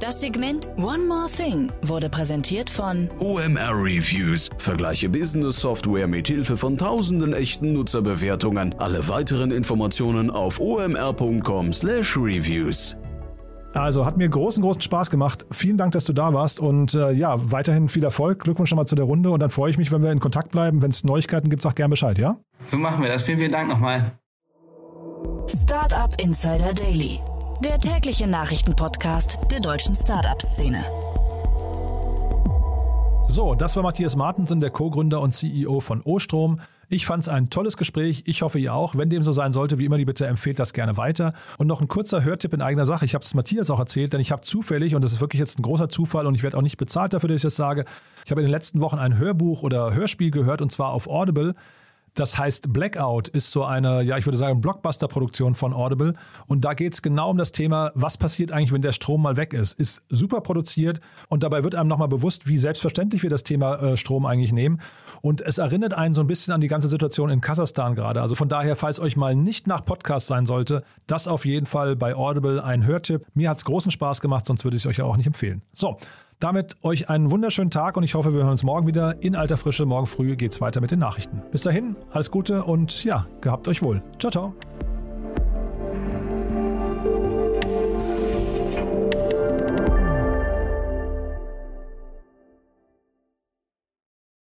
Das 0.00 0.20
Segment 0.20 0.68
One 0.76 1.04
More 1.08 1.28
Thing 1.28 1.72
wurde 1.82 2.08
präsentiert 2.08 2.70
von 2.70 3.08
OMR 3.18 3.72
Reviews. 3.72 4.48
Vergleiche 4.58 5.08
Business 5.08 5.60
Software 5.60 6.06
mit 6.06 6.28
Hilfe 6.28 6.56
von 6.56 6.78
tausenden 6.78 7.32
echten 7.32 7.72
Nutzerbewertungen. 7.72 8.76
Alle 8.78 9.08
weiteren 9.08 9.50
Informationen 9.50 10.30
auf 10.30 10.60
omr.com/reviews. 10.60 12.96
Also 13.74 14.06
hat 14.06 14.16
mir 14.16 14.28
großen, 14.28 14.62
großen 14.62 14.82
Spaß 14.82 15.10
gemacht. 15.10 15.46
Vielen 15.50 15.76
Dank, 15.76 15.90
dass 15.92 16.04
du 16.04 16.12
da 16.12 16.32
warst 16.32 16.60
und 16.60 16.94
äh, 16.94 17.10
ja, 17.10 17.34
weiterhin 17.50 17.88
viel 17.88 18.04
Erfolg. 18.04 18.44
Glückwunsch 18.44 18.70
nochmal 18.70 18.86
zu 18.86 18.94
der 18.94 19.04
Runde 19.04 19.30
und 19.30 19.40
dann 19.40 19.50
freue 19.50 19.72
ich 19.72 19.78
mich, 19.78 19.90
wenn 19.90 20.04
wir 20.04 20.12
in 20.12 20.20
Kontakt 20.20 20.52
bleiben. 20.52 20.80
Wenn 20.80 20.90
es 20.90 21.02
Neuigkeiten 21.02 21.50
gibt, 21.50 21.62
sag 21.62 21.74
gerne 21.74 21.90
Bescheid, 21.90 22.18
ja? 22.18 22.36
So 22.62 22.78
machen 22.78 23.02
wir 23.02 23.10
das. 23.10 23.22
Vielen, 23.22 23.38
vielen 23.38 23.52
Dank 23.52 23.68
nochmal. 23.68 24.12
Startup 25.48 26.14
Insider 26.20 26.72
Daily 26.72 27.18
der 27.64 27.78
tägliche 27.80 28.26
Nachrichtenpodcast 28.26 29.38
der 29.50 29.58
deutschen 29.60 29.96
Startup-Szene. 29.96 30.84
So, 33.26 33.54
das 33.54 33.74
war 33.74 33.82
Matthias 33.82 34.14
Martensen, 34.14 34.60
der 34.60 34.70
Co-Gründer 34.70 35.20
und 35.20 35.32
CEO 35.32 35.80
von 35.80 36.02
Ostrom. 36.02 36.60
Ich 36.88 37.04
fand 37.04 37.24
es 37.24 37.28
ein 37.28 37.50
tolles 37.50 37.76
Gespräch. 37.76 38.22
Ich 38.26 38.42
hoffe, 38.42 38.58
ihr 38.58 38.74
auch. 38.74 38.94
Wenn 38.96 39.10
dem 39.10 39.22
so 39.22 39.32
sein 39.32 39.52
sollte, 39.52 39.78
wie 39.78 39.84
immer 39.84 39.98
die 39.98 40.04
Bitte, 40.04 40.26
empfehlt 40.26 40.58
das 40.58 40.72
gerne 40.72 40.96
weiter. 40.96 41.34
Und 41.58 41.66
noch 41.66 41.80
ein 41.80 41.88
kurzer 41.88 42.22
Hörtipp 42.24 42.52
in 42.52 42.62
eigener 42.62 42.86
Sache. 42.86 43.04
Ich 43.04 43.14
habe 43.14 43.24
es 43.24 43.34
Matthias 43.34 43.70
auch 43.70 43.80
erzählt, 43.80 44.12
denn 44.12 44.20
ich 44.20 44.32
habe 44.32 44.42
zufällig, 44.42 44.94
und 44.94 45.02
das 45.02 45.12
ist 45.12 45.20
wirklich 45.20 45.40
jetzt 45.40 45.58
ein 45.58 45.62
großer 45.62 45.88
Zufall 45.88 46.26
und 46.26 46.36
ich 46.36 46.42
werde 46.44 46.56
auch 46.56 46.62
nicht 46.62 46.78
bezahlt 46.78 47.12
dafür, 47.12 47.28
dass 47.28 47.36
ich 47.36 47.42
das 47.42 47.56
sage, 47.56 47.84
ich 48.24 48.30
habe 48.30 48.40
in 48.40 48.46
den 48.46 48.52
letzten 48.52 48.80
Wochen 48.80 48.98
ein 48.98 49.18
Hörbuch 49.18 49.62
oder 49.62 49.94
Hörspiel 49.94 50.30
gehört 50.30 50.62
und 50.62 50.70
zwar 50.70 50.92
auf 50.92 51.08
Audible. 51.08 51.54
Das 52.14 52.38
heißt, 52.38 52.72
Blackout 52.72 53.28
ist 53.28 53.50
so 53.50 53.64
eine, 53.64 54.02
ja, 54.02 54.18
ich 54.18 54.26
würde 54.26 54.38
sagen, 54.38 54.60
Blockbuster-Produktion 54.60 55.54
von 55.54 55.72
Audible. 55.72 56.14
Und 56.46 56.64
da 56.64 56.74
geht 56.74 56.94
es 56.94 57.02
genau 57.02 57.30
um 57.30 57.36
das 57.36 57.52
Thema, 57.52 57.92
was 57.94 58.16
passiert 58.16 58.52
eigentlich, 58.52 58.72
wenn 58.72 58.82
der 58.82 58.92
Strom 58.92 59.22
mal 59.22 59.36
weg 59.36 59.52
ist. 59.52 59.78
Ist 59.78 60.02
super 60.08 60.40
produziert 60.40 61.00
und 61.28 61.42
dabei 61.42 61.64
wird 61.64 61.74
einem 61.74 61.88
nochmal 61.88 62.08
bewusst, 62.08 62.46
wie 62.46 62.58
selbstverständlich 62.58 63.22
wir 63.22 63.30
das 63.30 63.42
Thema 63.42 63.76
äh, 63.76 63.96
Strom 63.96 64.26
eigentlich 64.26 64.52
nehmen. 64.52 64.80
Und 65.20 65.40
es 65.42 65.58
erinnert 65.58 65.94
einen 65.94 66.14
so 66.14 66.20
ein 66.20 66.26
bisschen 66.26 66.54
an 66.54 66.60
die 66.60 66.68
ganze 66.68 66.88
Situation 66.88 67.30
in 67.30 67.40
Kasachstan 67.40 67.94
gerade. 67.94 68.22
Also 68.22 68.34
von 68.34 68.48
daher, 68.48 68.76
falls 68.76 69.00
euch 69.00 69.16
mal 69.16 69.34
nicht 69.34 69.66
nach 69.66 69.84
Podcast 69.84 70.26
sein 70.26 70.46
sollte, 70.46 70.82
das 71.06 71.28
auf 71.28 71.44
jeden 71.44 71.66
Fall 71.66 71.96
bei 71.96 72.14
Audible 72.14 72.62
ein 72.62 72.86
Hörtipp. 72.86 73.26
Mir 73.34 73.50
hat 73.50 73.58
es 73.58 73.64
großen 73.64 73.90
Spaß 73.90 74.20
gemacht, 74.20 74.46
sonst 74.46 74.64
würde 74.64 74.76
ich 74.76 74.82
es 74.82 74.86
euch 74.86 74.98
ja 74.98 75.04
auch 75.04 75.16
nicht 75.16 75.26
empfehlen. 75.26 75.62
So, 75.74 75.98
damit 76.38 76.76
euch 76.82 77.08
einen 77.08 77.30
wunderschönen 77.30 77.70
Tag 77.70 77.96
und 77.96 78.04
ich 78.04 78.14
hoffe, 78.14 78.32
wir 78.32 78.40
hören 78.40 78.50
uns 78.50 78.64
morgen 78.64 78.86
wieder 78.86 79.22
in 79.22 79.34
alter 79.34 79.56
Frische. 79.56 79.86
Morgen 79.86 80.06
früh 80.06 80.36
geht 80.36 80.52
es 80.52 80.60
weiter 80.60 80.80
mit 80.80 80.90
den 80.90 80.98
Nachrichten. 80.98 81.42
Bis 81.50 81.62
dahin, 81.62 81.96
alles 82.10 82.30
Gute 82.30 82.64
und 82.64 83.04
ja, 83.04 83.26
gehabt 83.40 83.68
euch 83.68 83.82
wohl. 83.82 84.02
Ciao, 84.18 84.30
ciao. 84.30 84.54